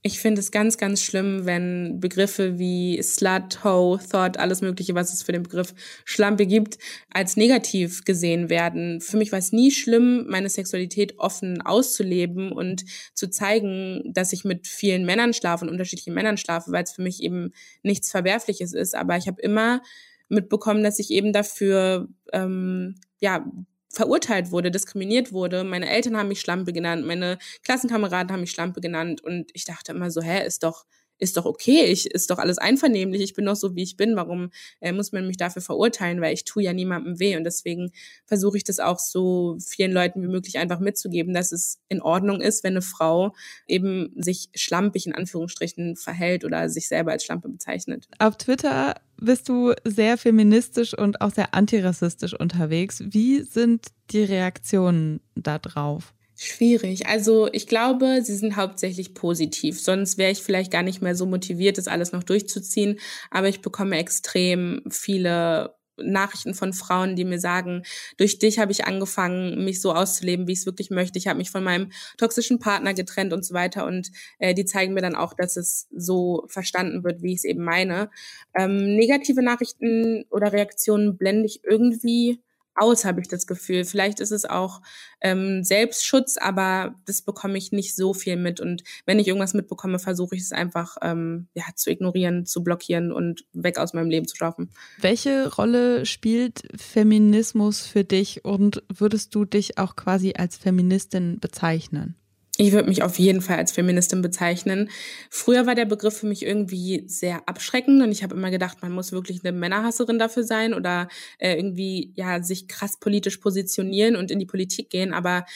Ich 0.06 0.20
finde 0.20 0.40
es 0.40 0.50
ganz, 0.50 0.76
ganz 0.76 1.00
schlimm, 1.00 1.46
wenn 1.46 1.98
Begriffe 1.98 2.58
wie 2.58 3.02
Slut, 3.02 3.64
Ho, 3.64 3.96
Thought, 3.96 4.36
alles 4.36 4.60
Mögliche, 4.60 4.94
was 4.94 5.14
es 5.14 5.22
für 5.22 5.32
den 5.32 5.44
Begriff 5.44 5.74
Schlampe 6.04 6.44
gibt, 6.44 6.76
als 7.08 7.38
negativ 7.38 8.04
gesehen 8.04 8.50
werden. 8.50 9.00
Für 9.00 9.16
mich 9.16 9.32
war 9.32 9.38
es 9.38 9.52
nie 9.52 9.70
schlimm, 9.70 10.26
meine 10.28 10.50
Sexualität 10.50 11.18
offen 11.18 11.62
auszuleben 11.62 12.52
und 12.52 12.84
zu 13.14 13.30
zeigen, 13.30 14.02
dass 14.12 14.34
ich 14.34 14.44
mit 14.44 14.66
vielen 14.66 15.06
Männern 15.06 15.32
schlafe 15.32 15.64
und 15.64 15.70
unterschiedlichen 15.70 16.12
Männern 16.12 16.36
schlafe, 16.36 16.70
weil 16.70 16.84
es 16.84 16.92
für 16.92 17.02
mich 17.02 17.22
eben 17.22 17.54
nichts 17.82 18.10
Verwerfliches 18.10 18.74
ist. 18.74 18.94
Aber 18.94 19.16
ich 19.16 19.26
habe 19.26 19.40
immer 19.40 19.80
mitbekommen, 20.28 20.84
dass 20.84 20.98
ich 20.98 21.12
eben 21.12 21.32
dafür 21.32 22.08
ähm, 22.34 22.96
ja 23.20 23.50
verurteilt 23.90 24.50
wurde, 24.50 24.70
diskriminiert 24.70 25.32
wurde. 25.32 25.64
Meine 25.64 25.88
Eltern 25.88 26.16
haben 26.16 26.28
mich 26.28 26.40
Schlampe 26.40 26.72
genannt, 26.72 27.06
meine 27.06 27.38
Klassenkameraden 27.62 28.32
haben 28.32 28.40
mich 28.40 28.50
Schlampe 28.50 28.80
genannt 28.80 29.22
und 29.22 29.50
ich 29.54 29.64
dachte 29.64 29.92
immer 29.92 30.10
so, 30.10 30.20
hä, 30.22 30.44
ist 30.46 30.62
doch 30.62 30.84
ist 31.18 31.36
doch 31.36 31.44
okay, 31.44 31.84
ich 31.84 32.10
ist 32.10 32.30
doch 32.30 32.38
alles 32.38 32.58
einvernehmlich, 32.58 33.22
ich 33.22 33.34
bin 33.34 33.44
doch 33.46 33.56
so, 33.56 33.74
wie 33.74 33.82
ich 33.82 33.96
bin, 33.96 34.16
warum 34.16 34.50
äh, 34.80 34.92
muss 34.92 35.12
man 35.12 35.26
mich 35.26 35.36
dafür 35.36 35.62
verurteilen, 35.62 36.20
weil 36.20 36.34
ich 36.34 36.44
tue 36.44 36.62
ja 36.62 36.72
niemandem 36.72 37.18
weh 37.18 37.36
und 37.36 37.44
deswegen 37.44 37.90
versuche 38.26 38.56
ich 38.56 38.64
das 38.64 38.80
auch 38.80 38.98
so 38.98 39.56
vielen 39.64 39.92
Leuten 39.92 40.22
wie 40.22 40.28
möglich 40.28 40.58
einfach 40.58 40.80
mitzugeben, 40.80 41.34
dass 41.34 41.52
es 41.52 41.80
in 41.88 42.02
Ordnung 42.02 42.40
ist, 42.40 42.64
wenn 42.64 42.74
eine 42.74 42.82
Frau 42.82 43.34
eben 43.66 44.12
sich 44.16 44.48
schlampig 44.54 45.06
in 45.06 45.14
Anführungsstrichen 45.14 45.96
verhält 45.96 46.44
oder 46.44 46.68
sich 46.68 46.88
selber 46.88 47.12
als 47.12 47.24
Schlampe 47.24 47.48
bezeichnet. 47.48 48.08
Auf 48.18 48.36
Twitter 48.36 48.94
bist 49.16 49.48
du 49.48 49.72
sehr 49.84 50.18
feministisch 50.18 50.96
und 50.96 51.20
auch 51.20 51.30
sehr 51.30 51.54
antirassistisch 51.54 52.34
unterwegs. 52.34 53.02
Wie 53.06 53.42
sind 53.42 53.86
die 54.10 54.24
Reaktionen 54.24 55.20
darauf? 55.34 56.12
Schwierig. 56.36 57.06
Also 57.06 57.48
ich 57.52 57.68
glaube, 57.68 58.20
sie 58.22 58.34
sind 58.34 58.56
hauptsächlich 58.56 59.14
positiv. 59.14 59.80
Sonst 59.80 60.18
wäre 60.18 60.32
ich 60.32 60.42
vielleicht 60.42 60.72
gar 60.72 60.82
nicht 60.82 61.00
mehr 61.00 61.14
so 61.14 61.26
motiviert, 61.26 61.78
das 61.78 61.86
alles 61.86 62.10
noch 62.10 62.24
durchzuziehen. 62.24 62.98
Aber 63.30 63.48
ich 63.48 63.60
bekomme 63.60 63.96
extrem 63.98 64.82
viele 64.90 65.76
Nachrichten 65.96 66.54
von 66.54 66.72
Frauen, 66.72 67.14
die 67.14 67.24
mir 67.24 67.38
sagen, 67.38 67.84
durch 68.16 68.40
dich 68.40 68.58
habe 68.58 68.72
ich 68.72 68.84
angefangen, 68.84 69.64
mich 69.64 69.80
so 69.80 69.92
auszuleben, 69.92 70.48
wie 70.48 70.52
ich 70.52 70.60
es 70.60 70.66
wirklich 70.66 70.90
möchte. 70.90 71.18
Ich 71.18 71.28
habe 71.28 71.38
mich 71.38 71.52
von 71.52 71.62
meinem 71.62 71.92
toxischen 72.18 72.58
Partner 72.58 72.94
getrennt 72.94 73.32
und 73.32 73.44
so 73.44 73.54
weiter. 73.54 73.86
Und 73.86 74.10
äh, 74.40 74.54
die 74.54 74.64
zeigen 74.64 74.94
mir 74.94 75.02
dann 75.02 75.14
auch, 75.14 75.34
dass 75.34 75.56
es 75.56 75.86
so 75.94 76.46
verstanden 76.48 77.04
wird, 77.04 77.22
wie 77.22 77.32
ich 77.32 77.38
es 77.38 77.44
eben 77.44 77.62
meine. 77.62 78.10
Ähm, 78.56 78.96
negative 78.96 79.42
Nachrichten 79.42 80.24
oder 80.30 80.52
Reaktionen 80.52 81.16
blende 81.16 81.46
ich 81.46 81.60
irgendwie 81.62 82.40
aus, 82.74 83.04
habe 83.04 83.20
ich 83.20 83.28
das 83.28 83.46
Gefühl. 83.46 83.84
Vielleicht 83.84 84.20
ist 84.20 84.32
es 84.32 84.44
auch 84.44 84.80
ähm, 85.20 85.64
Selbstschutz, 85.64 86.36
aber 86.36 86.94
das 87.06 87.22
bekomme 87.22 87.58
ich 87.58 87.72
nicht 87.72 87.94
so 87.94 88.14
viel 88.14 88.36
mit. 88.36 88.60
Und 88.60 88.82
wenn 89.06 89.18
ich 89.18 89.28
irgendwas 89.28 89.54
mitbekomme, 89.54 89.98
versuche 89.98 90.34
ich 90.36 90.42
es 90.42 90.52
einfach 90.52 90.96
ähm, 91.02 91.48
ja, 91.54 91.64
zu 91.74 91.90
ignorieren, 91.90 92.46
zu 92.46 92.62
blockieren 92.64 93.12
und 93.12 93.44
weg 93.52 93.78
aus 93.78 93.94
meinem 93.94 94.10
Leben 94.10 94.26
zu 94.26 94.36
schaffen. 94.36 94.70
Welche 95.00 95.52
Rolle 95.54 96.06
spielt 96.06 96.62
Feminismus 96.76 97.86
für 97.86 98.04
dich 98.04 98.44
und 98.44 98.82
würdest 98.88 99.34
du 99.34 99.44
dich 99.44 99.78
auch 99.78 99.96
quasi 99.96 100.34
als 100.36 100.56
Feministin 100.56 101.38
bezeichnen? 101.40 102.16
Ich 102.56 102.70
würde 102.70 102.88
mich 102.88 103.02
auf 103.02 103.18
jeden 103.18 103.40
Fall 103.40 103.56
als 103.56 103.72
Feministin 103.72 104.22
bezeichnen. 104.22 104.88
Früher 105.28 105.66
war 105.66 105.74
der 105.74 105.86
Begriff 105.86 106.18
für 106.18 106.26
mich 106.26 106.44
irgendwie 106.44 107.02
sehr 107.08 107.48
abschreckend 107.48 108.00
und 108.00 108.12
ich 108.12 108.22
habe 108.22 108.36
immer 108.36 108.52
gedacht, 108.52 108.78
man 108.80 108.92
muss 108.92 109.10
wirklich 109.10 109.44
eine 109.44 109.56
Männerhasserin 109.56 110.20
dafür 110.20 110.44
sein 110.44 110.72
oder 110.72 111.08
äh, 111.38 111.56
irgendwie 111.56 112.12
ja 112.14 112.42
sich 112.42 112.68
krass 112.68 113.00
politisch 113.00 113.38
positionieren 113.38 114.14
und 114.14 114.30
in 114.30 114.38
die 114.38 114.46
Politik 114.46 114.88
gehen. 114.88 115.12
Aber 115.12 115.46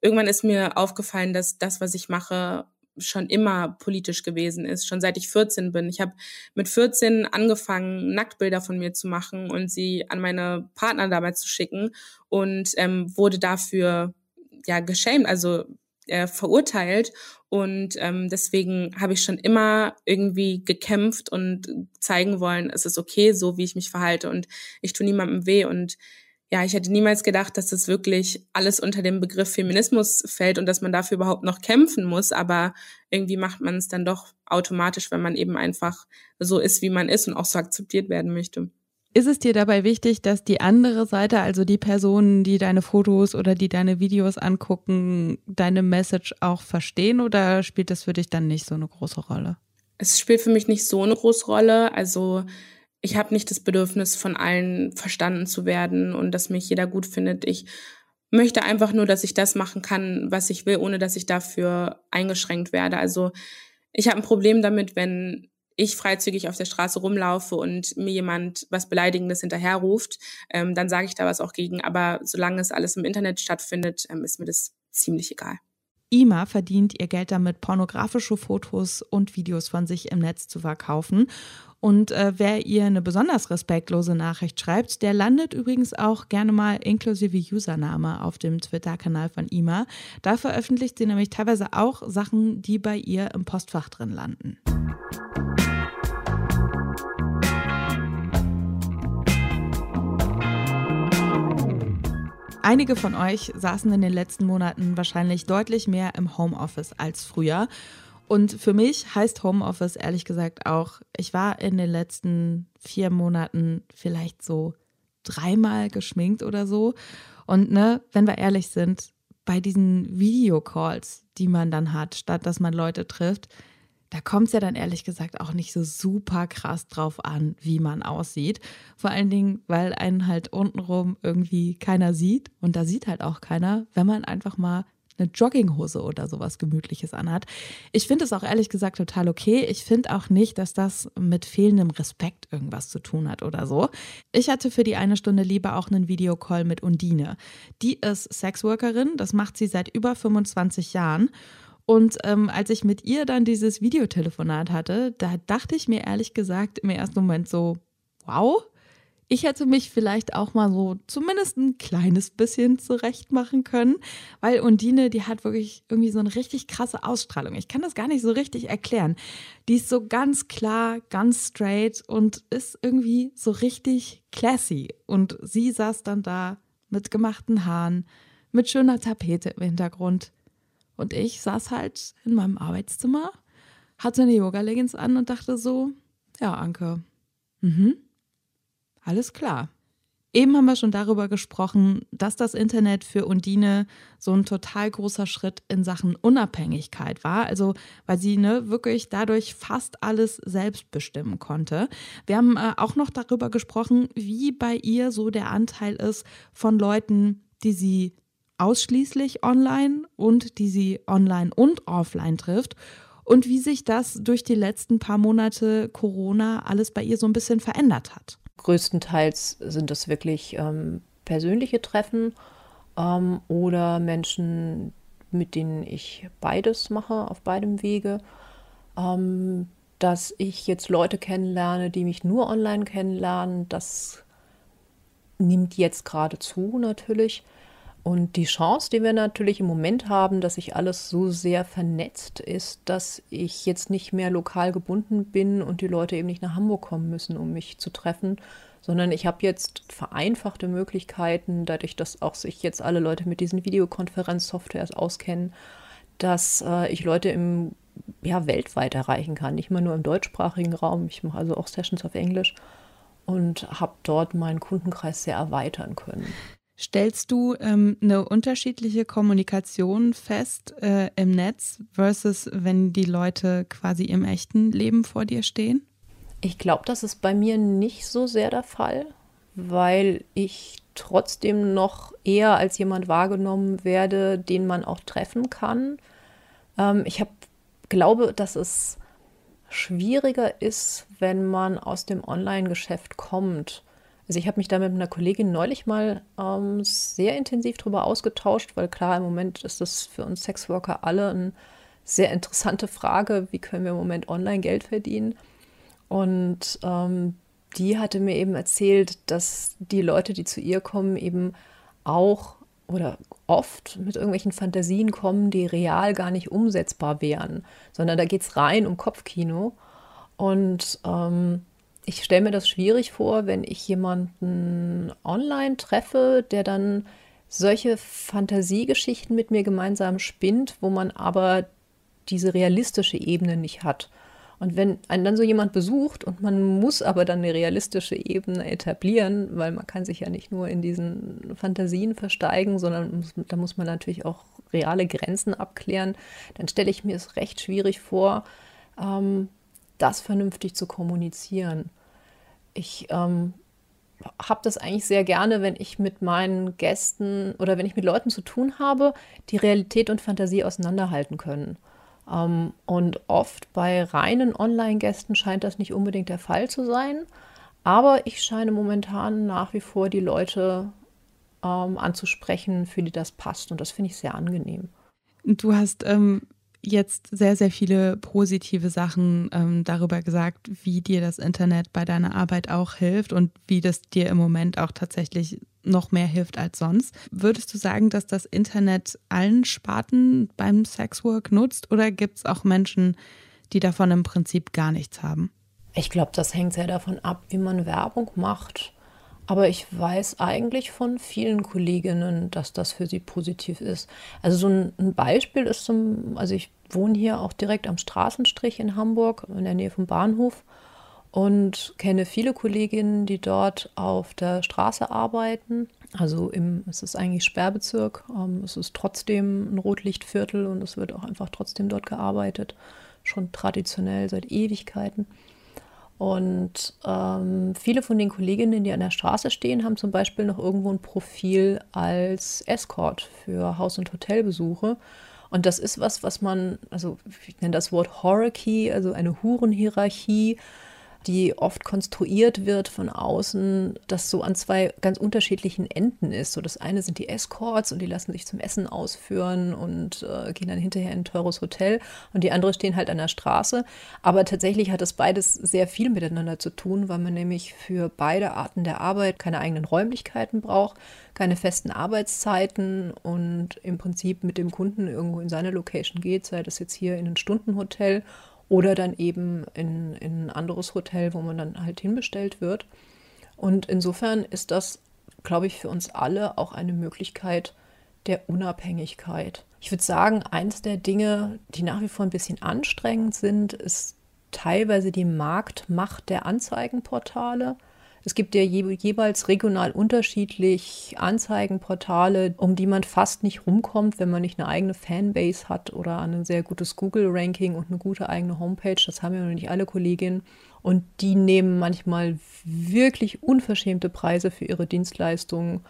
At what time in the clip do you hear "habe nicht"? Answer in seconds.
53.16-53.50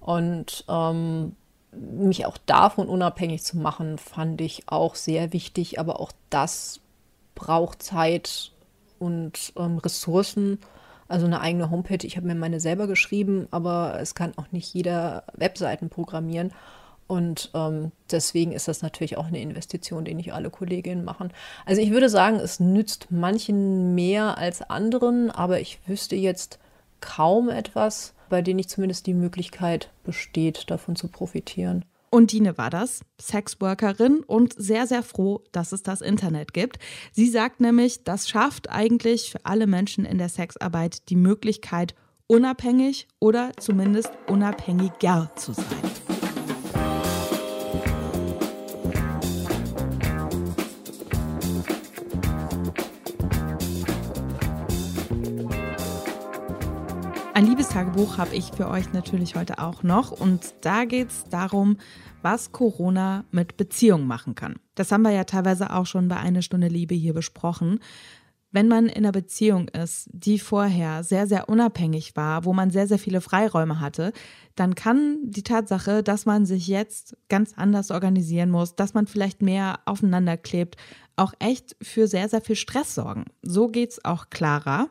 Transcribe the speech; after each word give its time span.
Und 0.00 0.64
ähm, 0.68 1.36
mich 1.72 2.26
auch 2.26 2.38
davon 2.46 2.88
unabhängig 2.88 3.44
zu 3.44 3.58
machen, 3.58 3.98
fand 3.98 4.40
ich 4.40 4.64
auch 4.66 4.96
sehr 4.96 5.32
wichtig. 5.32 5.78
Aber 5.78 6.00
auch 6.00 6.10
das 6.30 6.80
braucht 7.36 7.82
Zeit 7.82 8.50
und 8.98 9.52
ähm, 9.56 9.78
Ressourcen. 9.78 10.58
Also 11.08 11.26
eine 11.26 11.40
eigene 11.40 11.70
Homepage. 11.70 12.04
Ich 12.06 12.16
habe 12.16 12.26
mir 12.26 12.34
meine 12.34 12.60
selber 12.60 12.86
geschrieben, 12.86 13.46
aber 13.50 13.98
es 14.00 14.14
kann 14.14 14.32
auch 14.36 14.50
nicht 14.52 14.72
jeder 14.74 15.24
Webseiten 15.34 15.88
programmieren. 15.88 16.52
Und 17.06 17.50
ähm, 17.54 17.92
deswegen 18.10 18.52
ist 18.52 18.66
das 18.66 18.82
natürlich 18.82 19.16
auch 19.16 19.26
eine 19.26 19.40
Investition, 19.40 20.04
die 20.04 20.14
nicht 20.14 20.32
alle 20.32 20.50
Kolleginnen 20.50 21.04
machen. 21.04 21.32
Also 21.64 21.80
ich 21.80 21.90
würde 21.90 22.08
sagen, 22.08 22.36
es 22.36 22.58
nützt 22.58 23.08
manchen 23.10 23.94
mehr 23.94 24.38
als 24.38 24.62
anderen, 24.62 25.30
aber 25.30 25.60
ich 25.60 25.78
wüsste 25.86 26.16
jetzt 26.16 26.58
kaum 27.00 27.48
etwas, 27.48 28.14
bei 28.28 28.42
dem 28.42 28.56
nicht 28.56 28.70
zumindest 28.70 29.06
die 29.06 29.14
Möglichkeit 29.14 29.90
besteht, 30.02 30.68
davon 30.70 30.96
zu 30.96 31.06
profitieren. 31.06 31.84
Und 32.10 32.32
Dine 32.32 32.56
war 32.56 32.70
das, 32.70 33.00
Sexworkerin 33.20 34.20
und 34.20 34.54
sehr, 34.56 34.86
sehr 34.86 35.02
froh, 35.02 35.42
dass 35.52 35.72
es 35.72 35.82
das 35.82 36.00
Internet 36.00 36.52
gibt. 36.52 36.78
Sie 37.12 37.28
sagt 37.28 37.60
nämlich, 37.60 38.04
das 38.04 38.28
schafft 38.28 38.70
eigentlich 38.70 39.30
für 39.30 39.44
alle 39.44 39.66
Menschen 39.66 40.04
in 40.04 40.18
der 40.18 40.28
Sexarbeit 40.28 41.08
die 41.08 41.16
Möglichkeit, 41.16 41.94
unabhängig 42.26 43.08
oder 43.20 43.52
zumindest 43.58 44.10
unabhängiger 44.28 45.30
zu 45.36 45.52
sein. 45.52 46.05
Ein 57.36 57.48
Liebestagebuch 57.48 58.16
habe 58.16 58.34
ich 58.34 58.46
für 58.46 58.66
euch 58.66 58.94
natürlich 58.94 59.36
heute 59.36 59.58
auch 59.58 59.82
noch 59.82 60.10
und 60.10 60.54
da 60.62 60.86
geht 60.86 61.10
es 61.10 61.24
darum, 61.24 61.76
was 62.22 62.50
Corona 62.50 63.26
mit 63.30 63.58
Beziehungen 63.58 64.06
machen 64.06 64.34
kann. 64.34 64.54
Das 64.74 64.90
haben 64.90 65.02
wir 65.02 65.10
ja 65.10 65.24
teilweise 65.24 65.70
auch 65.70 65.84
schon 65.84 66.08
bei 66.08 66.16
Eine 66.16 66.40
Stunde 66.40 66.68
Liebe 66.68 66.94
hier 66.94 67.12
besprochen. 67.12 67.80
Wenn 68.52 68.68
man 68.68 68.86
in 68.86 69.04
einer 69.04 69.12
Beziehung 69.12 69.68
ist, 69.68 70.08
die 70.14 70.38
vorher 70.38 71.04
sehr, 71.04 71.26
sehr 71.26 71.50
unabhängig 71.50 72.16
war, 72.16 72.46
wo 72.46 72.54
man 72.54 72.70
sehr, 72.70 72.86
sehr 72.86 72.98
viele 72.98 73.20
Freiräume 73.20 73.80
hatte, 73.80 74.14
dann 74.54 74.74
kann 74.74 75.18
die 75.22 75.42
Tatsache, 75.42 76.02
dass 76.02 76.24
man 76.24 76.46
sich 76.46 76.68
jetzt 76.68 77.18
ganz 77.28 77.52
anders 77.54 77.90
organisieren 77.90 78.50
muss, 78.50 78.76
dass 78.76 78.94
man 78.94 79.06
vielleicht 79.06 79.42
mehr 79.42 79.80
aufeinander 79.84 80.38
klebt, 80.38 80.78
auch 81.16 81.34
echt 81.38 81.76
für 81.82 82.08
sehr, 82.08 82.30
sehr 82.30 82.40
viel 82.40 82.56
Stress 82.56 82.94
sorgen. 82.94 83.26
So 83.42 83.68
geht 83.68 83.90
es 83.90 84.04
auch 84.06 84.30
Clara 84.30 84.88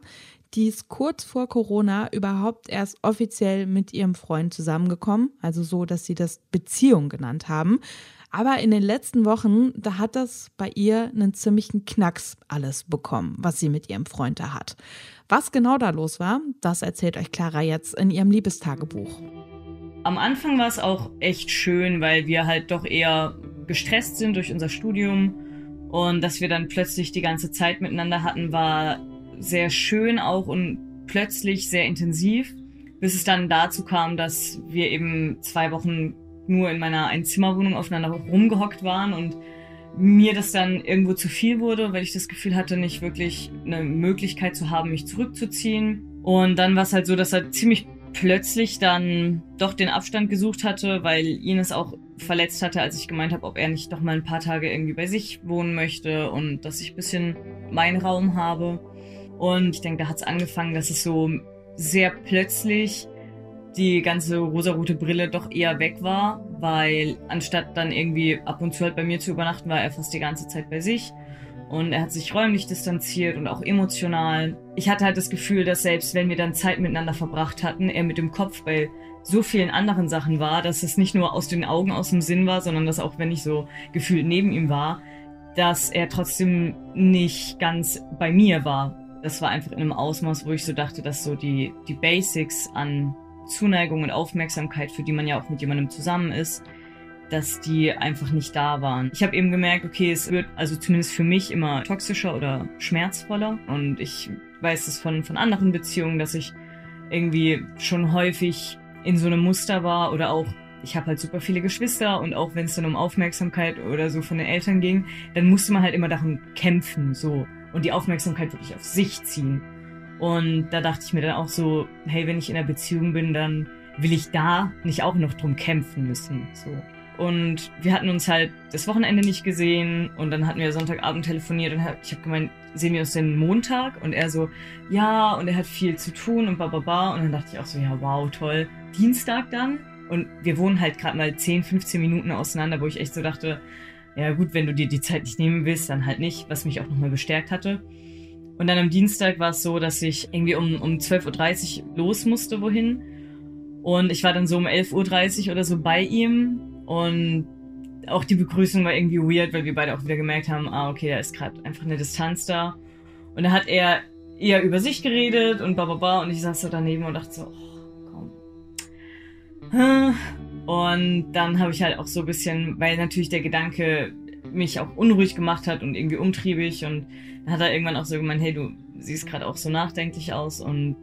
die 0.53 0.67
ist 0.67 0.87
kurz 0.87 1.23
vor 1.23 1.47
Corona 1.47 2.11
überhaupt 2.13 2.69
erst 2.69 2.97
offiziell 3.01 3.65
mit 3.65 3.93
ihrem 3.93 4.15
Freund 4.15 4.53
zusammengekommen, 4.53 5.31
also 5.41 5.63
so, 5.63 5.85
dass 5.85 6.05
sie 6.05 6.15
das 6.15 6.39
Beziehung 6.51 7.09
genannt 7.09 7.49
haben. 7.49 7.79
Aber 8.31 8.59
in 8.59 8.71
den 8.71 8.83
letzten 8.83 9.23
Wochen, 9.23 9.71
da 9.75 9.97
hat 9.97 10.15
das 10.15 10.51
bei 10.57 10.69
ihr 10.75 11.11
einen 11.15 11.33
ziemlichen 11.33 11.85
Knacks 11.85 12.35
alles 12.49 12.83
bekommen, 12.83 13.35
was 13.37 13.59
sie 13.59 13.69
mit 13.69 13.89
ihrem 13.89 14.05
Freund 14.05 14.39
da 14.39 14.53
hat. 14.53 14.75
Was 15.29 15.51
genau 15.51 15.77
da 15.77 15.91
los 15.91 16.19
war, 16.19 16.41
das 16.59 16.81
erzählt 16.81 17.17
euch 17.17 17.31
Clara 17.31 17.61
jetzt 17.61 17.97
in 17.97 18.11
ihrem 18.11 18.31
Liebestagebuch. 18.31 19.21
Am 20.03 20.17
Anfang 20.17 20.59
war 20.59 20.67
es 20.67 20.79
auch 20.79 21.09
echt 21.19 21.49
schön, 21.49 22.01
weil 22.01 22.27
wir 22.27 22.45
halt 22.45 22.71
doch 22.71 22.85
eher 22.85 23.35
gestresst 23.67 24.17
sind 24.17 24.35
durch 24.35 24.51
unser 24.51 24.69
Studium 24.69 25.33
und 25.89 26.21
dass 26.21 26.41
wir 26.41 26.49
dann 26.49 26.67
plötzlich 26.67 27.11
die 27.11 27.21
ganze 27.21 27.51
Zeit 27.51 27.81
miteinander 27.81 28.21
hatten, 28.21 28.51
war 28.51 28.99
sehr 29.39 29.69
schön 29.69 30.19
auch 30.19 30.47
und 30.47 31.05
plötzlich 31.07 31.69
sehr 31.69 31.85
intensiv, 31.85 32.53
bis 32.99 33.15
es 33.15 33.23
dann 33.23 33.49
dazu 33.49 33.83
kam, 33.83 34.17
dass 34.17 34.61
wir 34.67 34.89
eben 34.89 35.37
zwei 35.41 35.71
Wochen 35.71 36.15
nur 36.47 36.69
in 36.69 36.79
meiner 36.79 37.07
Einzimmerwohnung 37.07 37.75
aufeinander 37.75 38.09
rumgehockt 38.09 38.83
waren 38.83 39.13
und 39.13 39.37
mir 39.97 40.33
das 40.33 40.51
dann 40.51 40.81
irgendwo 40.81 41.13
zu 41.13 41.29
viel 41.29 41.59
wurde, 41.59 41.93
weil 41.93 42.03
ich 42.03 42.13
das 42.13 42.27
Gefühl 42.27 42.55
hatte, 42.55 42.77
nicht 42.77 43.01
wirklich 43.01 43.51
eine 43.65 43.83
Möglichkeit 43.83 44.55
zu 44.55 44.69
haben, 44.69 44.91
mich 44.91 45.07
zurückzuziehen. 45.07 46.21
Und 46.21 46.57
dann 46.57 46.75
war 46.75 46.83
es 46.83 46.93
halt 46.93 47.07
so, 47.07 47.15
dass 47.15 47.33
er 47.33 47.51
ziemlich 47.51 47.87
plötzlich 48.13 48.79
dann 48.79 49.43
doch 49.57 49.73
den 49.73 49.89
Abstand 49.89 50.29
gesucht 50.29 50.63
hatte, 50.63 51.03
weil 51.03 51.25
ihn 51.25 51.59
es 51.59 51.71
auch 51.71 51.93
verletzt 52.17 52.61
hatte, 52.61 52.81
als 52.81 52.97
ich 52.97 53.07
gemeint 53.07 53.33
habe, 53.33 53.45
ob 53.45 53.57
er 53.57 53.67
nicht 53.67 53.91
doch 53.91 53.99
mal 53.99 54.15
ein 54.15 54.23
paar 54.23 54.39
Tage 54.39 54.71
irgendwie 54.71 54.93
bei 54.93 55.05
sich 55.05 55.41
wohnen 55.43 55.75
möchte 55.75 56.31
und 56.31 56.63
dass 56.63 56.79
ich 56.81 56.91
ein 56.91 56.95
bisschen 56.95 57.35
meinen 57.71 58.01
Raum 58.01 58.35
habe. 58.35 58.79
Und 59.37 59.75
ich 59.75 59.81
denke, 59.81 60.03
da 60.03 60.09
hat 60.09 60.17
es 60.17 60.23
angefangen, 60.23 60.73
dass 60.73 60.89
es 60.89 61.03
so 61.03 61.29
sehr 61.75 62.11
plötzlich 62.11 63.07
die 63.75 64.01
ganze 64.01 64.37
rosarote 64.37 64.95
Brille 64.95 65.29
doch 65.29 65.51
eher 65.51 65.79
weg 65.79 65.97
war, 66.01 66.45
weil 66.59 67.17
anstatt 67.27 67.75
dann 67.75 67.91
irgendwie 67.91 68.39
ab 68.45 68.61
und 68.61 68.73
zu 68.73 68.85
halt 68.85 68.95
bei 68.95 69.03
mir 69.03 69.19
zu 69.19 69.31
übernachten, 69.31 69.69
war 69.69 69.81
er 69.81 69.91
fast 69.91 70.13
die 70.13 70.19
ganze 70.19 70.47
Zeit 70.47 70.69
bei 70.69 70.79
sich. 70.79 71.11
Und 71.69 71.91
er 71.91 72.01
hat 72.01 72.11
sich 72.11 72.33
räumlich 72.33 72.67
distanziert 72.67 73.37
und 73.37 73.47
auch 73.47 73.61
emotional. 73.61 74.55
Ich 74.75 74.87
hatte 74.87 75.03
halt 75.03 75.17
das 75.17 75.29
Gefühl, 75.29 75.65
dass 75.65 75.81
selbst 75.81 76.13
wenn 76.13 76.29
wir 76.29 76.35
dann 76.35 76.53
Zeit 76.53 76.79
miteinander 76.79 77.13
verbracht 77.13 77.63
hatten, 77.63 77.89
er 77.89 78.03
mit 78.03 78.17
dem 78.17 78.31
Kopf 78.31 78.63
bei 78.63 78.89
so 79.23 79.41
vielen 79.41 79.71
anderen 79.71 80.07
Sachen 80.07 80.39
war, 80.39 80.61
dass 80.61 80.83
es 80.83 80.97
nicht 80.97 81.15
nur 81.15 81.33
aus 81.33 81.47
den 81.47 81.65
Augen, 81.65 81.91
aus 81.91 82.11
dem 82.11 82.21
Sinn 82.21 82.45
war, 82.45 82.61
sondern 82.61 82.85
dass 82.85 82.99
auch 82.99 83.17
wenn 83.17 83.31
ich 83.31 83.41
so 83.41 83.67
gefühlt 83.91 84.27
neben 84.27 84.51
ihm 84.51 84.69
war, 84.69 85.01
dass 85.55 85.89
er 85.89 86.07
trotzdem 86.07 86.75
nicht 86.93 87.59
ganz 87.59 88.03
bei 88.19 88.31
mir 88.31 88.63
war 88.63 89.04
das 89.25 89.41
war 89.41 89.49
einfach 89.49 89.71
in 89.71 89.79
einem 89.79 89.91
Ausmaß, 89.91 90.45
wo 90.45 90.51
ich 90.51 90.63
so 90.63 90.71
dachte, 90.71 91.01
dass 91.01 91.23
so 91.23 91.33
die, 91.33 91.73
die 91.87 91.95
Basics 91.95 92.69
an 92.75 93.15
Zuneigung 93.47 94.03
und 94.03 94.11
Aufmerksamkeit, 94.11 94.91
für 94.91 95.01
die 95.01 95.11
man 95.13 95.25
ja 95.25 95.41
auch 95.41 95.49
mit 95.49 95.61
jemandem 95.61 95.89
zusammen 95.89 96.31
ist, 96.31 96.63
dass 97.31 97.59
die 97.59 97.91
einfach 97.91 98.31
nicht 98.31 98.55
da 98.55 98.81
waren. 98.81 99.09
Ich 99.15 99.23
habe 99.23 99.35
eben 99.35 99.49
gemerkt, 99.49 99.83
okay, 99.83 100.11
es 100.11 100.29
wird 100.29 100.45
also 100.55 100.75
zumindest 100.75 101.11
für 101.11 101.23
mich 101.23 101.49
immer 101.49 101.83
toxischer 101.83 102.35
oder 102.35 102.69
schmerzvoller. 102.77 103.57
Und 103.65 103.99
ich 103.99 104.29
weiß 104.61 104.87
es 104.87 104.99
von, 104.99 105.23
von 105.23 105.37
anderen 105.37 105.71
Beziehungen, 105.71 106.19
dass 106.19 106.35
ich 106.35 106.53
irgendwie 107.09 107.65
schon 107.79 108.13
häufig 108.13 108.77
in 109.05 109.17
so 109.17 109.25
einem 109.25 109.39
Muster 109.39 109.83
war 109.83 110.13
oder 110.13 110.29
auch 110.29 110.45
ich 110.83 110.95
habe 110.95 111.07
halt 111.07 111.19
super 111.19 111.41
viele 111.41 111.61
Geschwister 111.61 112.21
und 112.21 112.35
auch 112.35 112.53
wenn 112.53 112.65
es 112.65 112.75
dann 112.75 112.85
um 112.85 112.95
Aufmerksamkeit 112.95 113.79
oder 113.79 114.11
so 114.11 114.21
von 114.21 114.37
den 114.37 114.45
Eltern 114.45 114.81
ging, 114.81 115.05
dann 115.33 115.47
musste 115.47 115.73
man 115.73 115.81
halt 115.81 115.95
immer 115.95 116.09
darum 116.09 116.39
kämpfen, 116.53 117.15
so 117.15 117.47
und 117.75 117.83
die 117.83 117.91
Aufmerksamkeit 117.91 118.53
wirklich 118.53 118.73
auf 118.73 118.83
sich 118.83 119.21
ziehen. 119.23 119.61
Und 120.19 120.69
da 120.69 120.79
dachte 120.79 121.03
ich 121.05 121.13
mir 121.13 121.21
dann 121.21 121.35
auch 121.35 121.49
so, 121.49 121.87
hey, 122.07 122.25
wenn 122.25 122.37
ich 122.37 122.49
in 122.49 122.55
einer 122.55 122.65
Beziehung 122.65 123.11
bin, 123.11 123.33
dann 123.33 123.67
will 123.97 124.13
ich 124.13 124.31
da 124.31 124.71
nicht 124.85 125.03
auch 125.03 125.13
noch 125.13 125.33
drum 125.33 125.57
kämpfen 125.57 126.07
müssen. 126.07 126.47
So. 126.53 126.69
Und 127.17 127.71
wir 127.81 127.93
hatten 127.93 128.07
uns 128.07 128.29
halt 128.29 128.51
das 128.71 128.87
Wochenende 128.87 129.25
nicht 129.25 129.43
gesehen 129.43 130.09
und 130.17 130.31
dann 130.31 130.47
hatten 130.47 130.59
wir 130.59 130.71
Sonntagabend 130.71 131.25
telefoniert 131.25 131.73
und 131.73 131.81
ich 132.01 132.11
habe 132.13 132.21
gemeint, 132.23 132.51
sehen 132.75 132.93
wir 132.93 133.01
uns 133.01 133.11
denn 133.11 133.35
Montag? 133.35 134.01
Und 134.01 134.13
er 134.13 134.29
so, 134.29 134.49
ja, 134.89 135.33
und 135.33 135.49
er 135.49 135.57
hat 135.57 135.65
viel 135.65 135.97
zu 135.97 136.13
tun 136.13 136.47
und 136.47 136.57
bababa. 136.57 137.13
Und 137.13 137.23
dann 137.23 137.31
dachte 137.33 137.49
ich 137.53 137.59
auch 137.59 137.65
so, 137.65 137.77
ja, 137.79 137.97
wow, 137.99 138.31
toll. 138.31 138.69
Dienstag 138.97 139.51
dann? 139.51 139.79
Und 140.07 140.27
wir 140.43 140.57
wohnen 140.57 140.79
halt 140.79 140.97
gerade 140.97 141.17
mal 141.17 141.35
10, 141.35 141.63
15 141.63 141.99
Minuten 141.99 142.31
auseinander, 142.31 142.79
wo 142.79 142.87
ich 142.87 143.01
echt 143.01 143.13
so 143.13 143.21
dachte, 143.21 143.59
ja 144.15 144.31
gut, 144.31 144.53
wenn 144.53 144.65
du 144.65 144.73
dir 144.73 144.87
die 144.87 145.01
Zeit 145.01 145.23
nicht 145.23 145.39
nehmen 145.39 145.65
willst, 145.65 145.89
dann 145.89 146.05
halt 146.05 146.19
nicht, 146.19 146.49
was 146.49 146.65
mich 146.65 146.79
auch 146.81 146.87
nochmal 146.87 147.09
bestärkt 147.09 147.51
hatte. 147.51 147.81
Und 148.57 148.67
dann 148.67 148.77
am 148.77 148.89
Dienstag 148.89 149.39
war 149.39 149.49
es 149.49 149.61
so, 149.61 149.79
dass 149.79 150.01
ich 150.01 150.29
irgendwie 150.31 150.55
um, 150.55 150.81
um 150.81 150.97
12.30 150.97 151.83
Uhr 151.83 151.97
los 151.97 152.25
musste, 152.25 152.61
wohin. 152.61 153.01
Und 153.83 154.11
ich 154.11 154.23
war 154.23 154.33
dann 154.33 154.47
so 154.47 154.57
um 154.57 154.65
11.30 154.65 155.47
Uhr 155.47 155.51
oder 155.51 155.63
so 155.63 155.77
bei 155.79 156.01
ihm. 156.01 156.61
Und 156.85 157.47
auch 158.07 158.23
die 158.23 158.35
Begrüßung 158.35 158.85
war 158.85 158.93
irgendwie 158.93 159.19
weird, 159.19 159.53
weil 159.53 159.65
wir 159.65 159.75
beide 159.75 159.93
auch 159.93 160.03
wieder 160.03 160.15
gemerkt 160.15 160.47
haben, 160.47 160.69
ah, 160.69 160.89
okay, 160.89 161.09
da 161.09 161.17
ist 161.17 161.35
gerade 161.35 161.63
einfach 161.65 161.83
eine 161.85 161.97
Distanz 161.97 162.45
da. 162.45 162.75
Und 163.35 163.43
da 163.43 163.51
hat 163.51 163.67
er 163.67 163.99
eher 164.39 164.63
über 164.63 164.79
sich 164.79 165.03
geredet 165.03 165.59
und 165.59 165.75
bla 165.75 165.85
bla 165.85 165.95
bla. 165.95 166.21
Und 166.21 166.31
ich 166.31 166.41
saß 166.41 166.61
so 166.61 166.69
daneben 166.69 167.03
und 167.03 167.13
dachte 167.13 167.33
so, 167.33 167.51
oh. 167.51 167.74
Und 170.65 171.31
dann 171.33 171.59
habe 171.59 171.71
ich 171.71 171.83
halt 171.83 171.99
auch 171.99 172.07
so 172.07 172.21
ein 172.21 172.25
bisschen, 172.25 172.79
weil 172.79 172.97
natürlich 172.97 173.29
der 173.29 173.41
Gedanke 173.41 174.13
mich 174.51 174.79
auch 174.79 174.95
unruhig 174.95 175.35
gemacht 175.35 175.67
hat 175.67 175.83
und 175.83 175.95
irgendwie 175.95 176.17
umtriebig. 176.17 176.85
Und 176.85 177.07
dann 177.45 177.53
hat 177.53 177.61
er 177.61 177.73
irgendwann 177.73 177.95
auch 177.95 178.05
so 178.05 178.15
gemeint, 178.15 178.41
hey, 178.41 178.53
du 178.53 178.71
siehst 178.97 179.27
gerade 179.27 179.45
auch 179.45 179.57
so 179.57 179.69
nachdenklich 179.69 180.33
aus 180.33 180.61
und 180.61 180.95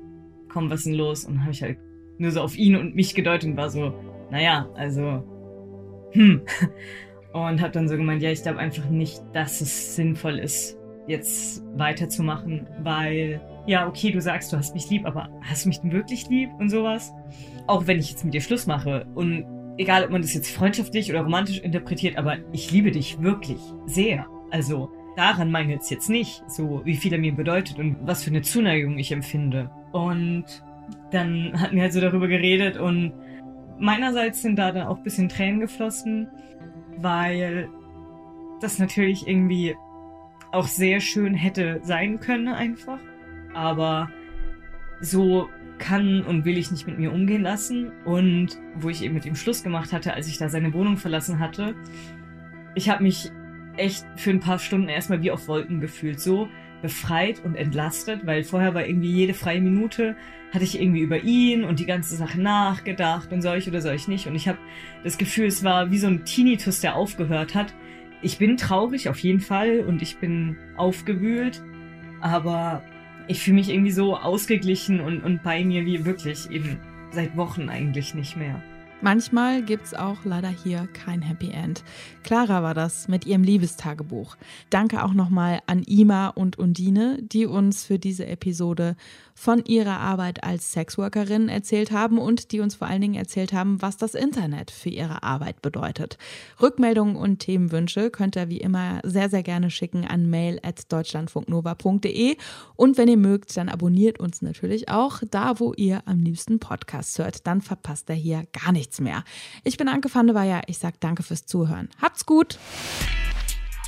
komm, 0.49 0.71
was 0.71 0.81
ist 0.81 0.87
denn 0.87 0.95
los? 0.95 1.25
Und 1.25 1.41
habe 1.43 1.53
ich 1.53 1.63
halt 1.63 1.79
nur 2.19 2.31
so 2.31 2.41
auf 2.41 2.57
ihn 2.57 2.77
und 2.77 2.95
mich 2.95 3.15
gedeutet 3.15 3.51
und 3.51 3.57
war 3.57 3.71
so, 3.71 3.95
naja, 4.31 4.69
also, 4.75 5.23
hm. 6.13 6.43
Und 7.33 7.63
habe 7.63 7.73
dann 7.73 7.89
so 7.89 7.97
gemeint, 7.97 8.23
ja, 8.23 8.31
ich 8.31 8.43
glaube 8.43 8.59
einfach 8.59 8.89
nicht, 8.91 9.23
dass 9.33 9.61
es 9.63 9.97
sinnvoll 9.97 10.39
ist, 10.39 10.77
jetzt 11.07 11.63
weiterzumachen, 11.77 12.67
weil, 12.83 13.41
ja, 13.67 13.87
okay, 13.87 14.11
du 14.11 14.21
sagst, 14.21 14.53
du 14.53 14.57
hast 14.57 14.75
mich 14.75 14.91
lieb, 14.91 15.07
aber 15.07 15.29
hast 15.43 15.65
du 15.65 15.69
mich 15.69 15.81
denn 15.81 15.93
wirklich 15.93 16.29
lieb 16.29 16.51
und 16.59 16.69
sowas? 16.69 17.13
Auch 17.67 17.87
wenn 17.87 17.99
ich 17.99 18.11
jetzt 18.11 18.25
mit 18.25 18.35
dir 18.35 18.41
Schluss 18.41 18.67
mache 18.67 19.07
und 19.15 19.45
egal, 19.79 20.05
ob 20.05 20.11
man 20.11 20.23
das 20.23 20.35
jetzt 20.35 20.51
freundschaftlich 20.51 21.11
oder 21.11 21.23
romantisch 21.23 21.59
interpretiert, 21.59 22.19
aber 22.19 22.39
ich 22.53 22.71
liebe 22.71 22.91
dich 22.91 23.23
wirklich 23.23 23.61
sehr. 23.87 24.27
Also 24.51 24.91
daran 25.17 25.51
mangelt 25.51 25.83
es 25.83 25.91
jetzt 25.91 26.11
nicht, 26.11 26.43
so 26.49 26.83
wie 26.85 26.97
viel 26.97 27.13
er 27.13 27.19
mir 27.19 27.35
bedeutet 27.35 27.79
und 27.79 27.97
was 28.03 28.25
für 28.25 28.31
eine 28.31 28.43
Zuneigung 28.43 28.99
ich 28.99 29.13
empfinde. 29.13 29.71
Und 29.93 30.45
dann 31.11 31.53
hatten 31.61 31.77
wir 31.77 31.83
halt 31.83 31.93
so 31.93 32.01
darüber 32.01 32.29
geredet 32.29 32.77
und 32.77 33.13
meinerseits 33.79 34.43
sind 34.43 34.57
da 34.57 34.73
dann 34.73 34.87
auch 34.87 34.99
ein 34.99 35.03
bisschen 35.03 35.29
Tränen 35.29 35.61
geflossen, 35.61 36.29
weil 36.97 37.69
das 38.61 38.79
natürlich 38.79 39.27
irgendwie 39.27 39.75
auch 40.53 40.67
sehr 40.67 41.01
schön 41.01 41.35
hätte 41.35 41.81
sein 41.83 42.21
können 42.21 42.49
einfach. 42.49 42.99
Aber 43.55 44.11
so 45.01 45.49
kann 45.79 46.23
und 46.23 46.45
will 46.45 46.57
ich 46.57 46.71
nicht 46.71 46.87
mit 46.87 46.99
mir 46.99 47.13
umgehen 47.13 47.43
lassen. 47.43 47.91
Und 48.05 48.59
wo 48.75 48.89
ich 48.89 49.03
eben 49.03 49.15
mit 49.15 49.27
ihm 49.27 49.35
Schluss 49.35 49.63
gemacht 49.63 49.93
hatte, 49.93 50.15
als 50.15 50.29
ich 50.29 50.39
da 50.39 50.49
seine 50.49 50.73
Wohnung 50.73 50.97
verlassen 50.97 51.39
hatte, 51.39 51.75
ich 52.75 52.89
habe 52.89 53.03
mich 53.03 53.31
echt 53.77 54.05
für 54.17 54.31
ein 54.31 54.41
paar 54.41 54.59
Stunden 54.59 54.89
erstmal 54.89 55.23
wie 55.23 55.31
auf 55.31 55.49
Wolken 55.49 55.81
gefühlt. 55.81 56.21
So 56.21 56.49
befreit 56.83 57.43
und 57.45 57.55
entlastet, 57.55 58.27
weil 58.27 58.43
vorher 58.43 58.75
war 58.75 58.85
irgendwie 58.85 59.11
jede 59.11 59.35
freie 59.35 59.61
Minute, 59.61 60.17
hatte 60.53 60.65
ich 60.65 60.79
irgendwie 60.81 61.01
über 61.01 61.23
ihn 61.23 61.65
und 61.65 61.79
die 61.79 61.87
ganze 61.87 62.17
Sache 62.17 62.41
nachgedacht 62.41 63.33
und 63.33 63.41
soll 63.41 63.57
ich 63.57 63.69
oder 63.69 63.81
soll 63.81 63.95
ich 63.95 64.09
nicht. 64.09 64.27
Und 64.27 64.35
ich 64.35 64.49
habe 64.49 64.59
das 65.05 65.17
Gefühl, 65.17 65.47
es 65.47 65.65
war 65.65 65.91
wie 65.91 65.99
so 65.99 66.09
ein 66.09 66.25
Tinnitus, 66.25 66.81
der 66.81 66.97
aufgehört 66.97 67.55
hat. 67.55 67.73
Ich 68.21 68.37
bin 68.37 68.57
traurig 68.57 69.09
auf 69.09 69.19
jeden 69.21 69.41
Fall 69.41 69.81
und 69.81 70.03
ich 70.03 70.19
bin 70.19 70.57
aufgewühlt, 70.77 71.63
aber 72.21 72.83
ich 73.29 73.41
fühle 73.41 73.57
mich 73.57 73.70
irgendwie 73.70 73.93
so 73.93 74.16
ausgeglichen 74.16 75.01
und, 75.01 75.23
und 75.23 75.43
bei 75.43 75.64
mir 75.64 75.85
wie 75.85 76.05
wirklich 76.05 76.51
eben 76.51 76.79
seit 77.11 77.37
Wochen 77.37 77.68
eigentlich 77.68 78.14
nicht 78.14 78.37
mehr. 78.37 78.62
Manchmal 79.05 79.64
gibt 79.64 79.87
es 79.87 79.95
auch 79.95 80.18
leider 80.25 80.49
hier 80.49 80.89
kein 80.93 81.23
Happy 81.23 81.51
End. 81.51 81.83
Clara 82.23 82.62
war 82.62 82.73
das 82.73 83.09
mit 83.09 83.27
ihrem 83.27 83.43
Liebestagebuch. 83.43 84.37
Danke 84.70 85.03
auch 85.03 85.12
nochmal 85.12 85.61
an 85.66 85.83
Ima 85.83 86.29
und 86.29 86.57
Undine, 86.57 87.18
die 87.20 87.47
uns 87.47 87.85
für 87.85 87.99
diese 87.99 88.27
Episode 88.27 88.95
von 89.35 89.64
ihrer 89.64 90.01
Arbeit 90.01 90.45
als 90.45 90.72
Sexworkerin 90.72 91.49
erzählt 91.49 91.91
haben 91.91 92.18
und 92.18 92.53
die 92.53 92.61
uns 92.61 92.74
vor 92.74 92.89
allen 92.89 93.01
Dingen 93.01 93.14
erzählt 93.14 93.53
haben, 93.53 93.83
was 93.83 93.97
das 93.97 94.14
Internet 94.14 94.70
für 94.70 94.89
ihre 94.89 95.22
Arbeit 95.22 95.62
bedeutet. 95.62 96.18
Rückmeldungen 96.61 97.16
und 97.16 97.39
Themenwünsche 97.39 98.11
könnt 98.11 98.37
ihr 98.37 98.49
wie 98.49 98.59
immer 98.59 99.01
sehr, 99.05 99.28
sehr 99.28 99.43
gerne 99.43 99.70
schicken 99.70 100.07
an 100.07 100.30
mail.deutschlandfunknova.de 100.30 102.37
und 102.76 102.99
wenn 102.99 103.09
ihr 103.09 103.16
mögt, 103.16 103.57
dann 103.57 103.68
abonniert 103.68 104.20
uns 104.20 104.43
natürlich 104.43 104.89
auch 104.89 105.20
da, 105.30 105.61
wo 105.61 105.72
ihr 105.74 106.03
am 106.07 106.20
liebsten 106.20 106.59
Podcasts 106.59 107.18
hört. 107.18 107.47
Dann 107.47 107.61
verpasst 107.61 108.09
ihr 108.11 108.16
hier 108.16 108.45
gar 108.53 108.72
nichts 108.72 109.01
mehr. 109.01 109.24
Ich 109.64 109.76
bin 109.76 109.89
Anke 109.89 110.12
van 110.12 110.26
der 110.26 110.37
Weyer. 110.37 110.62
Ich 110.66 110.78
sage 110.78 110.97
danke 111.01 111.22
fürs 111.22 111.47
Zuhören. 111.47 111.89
Habt's 112.01 112.26
gut! 112.26 112.59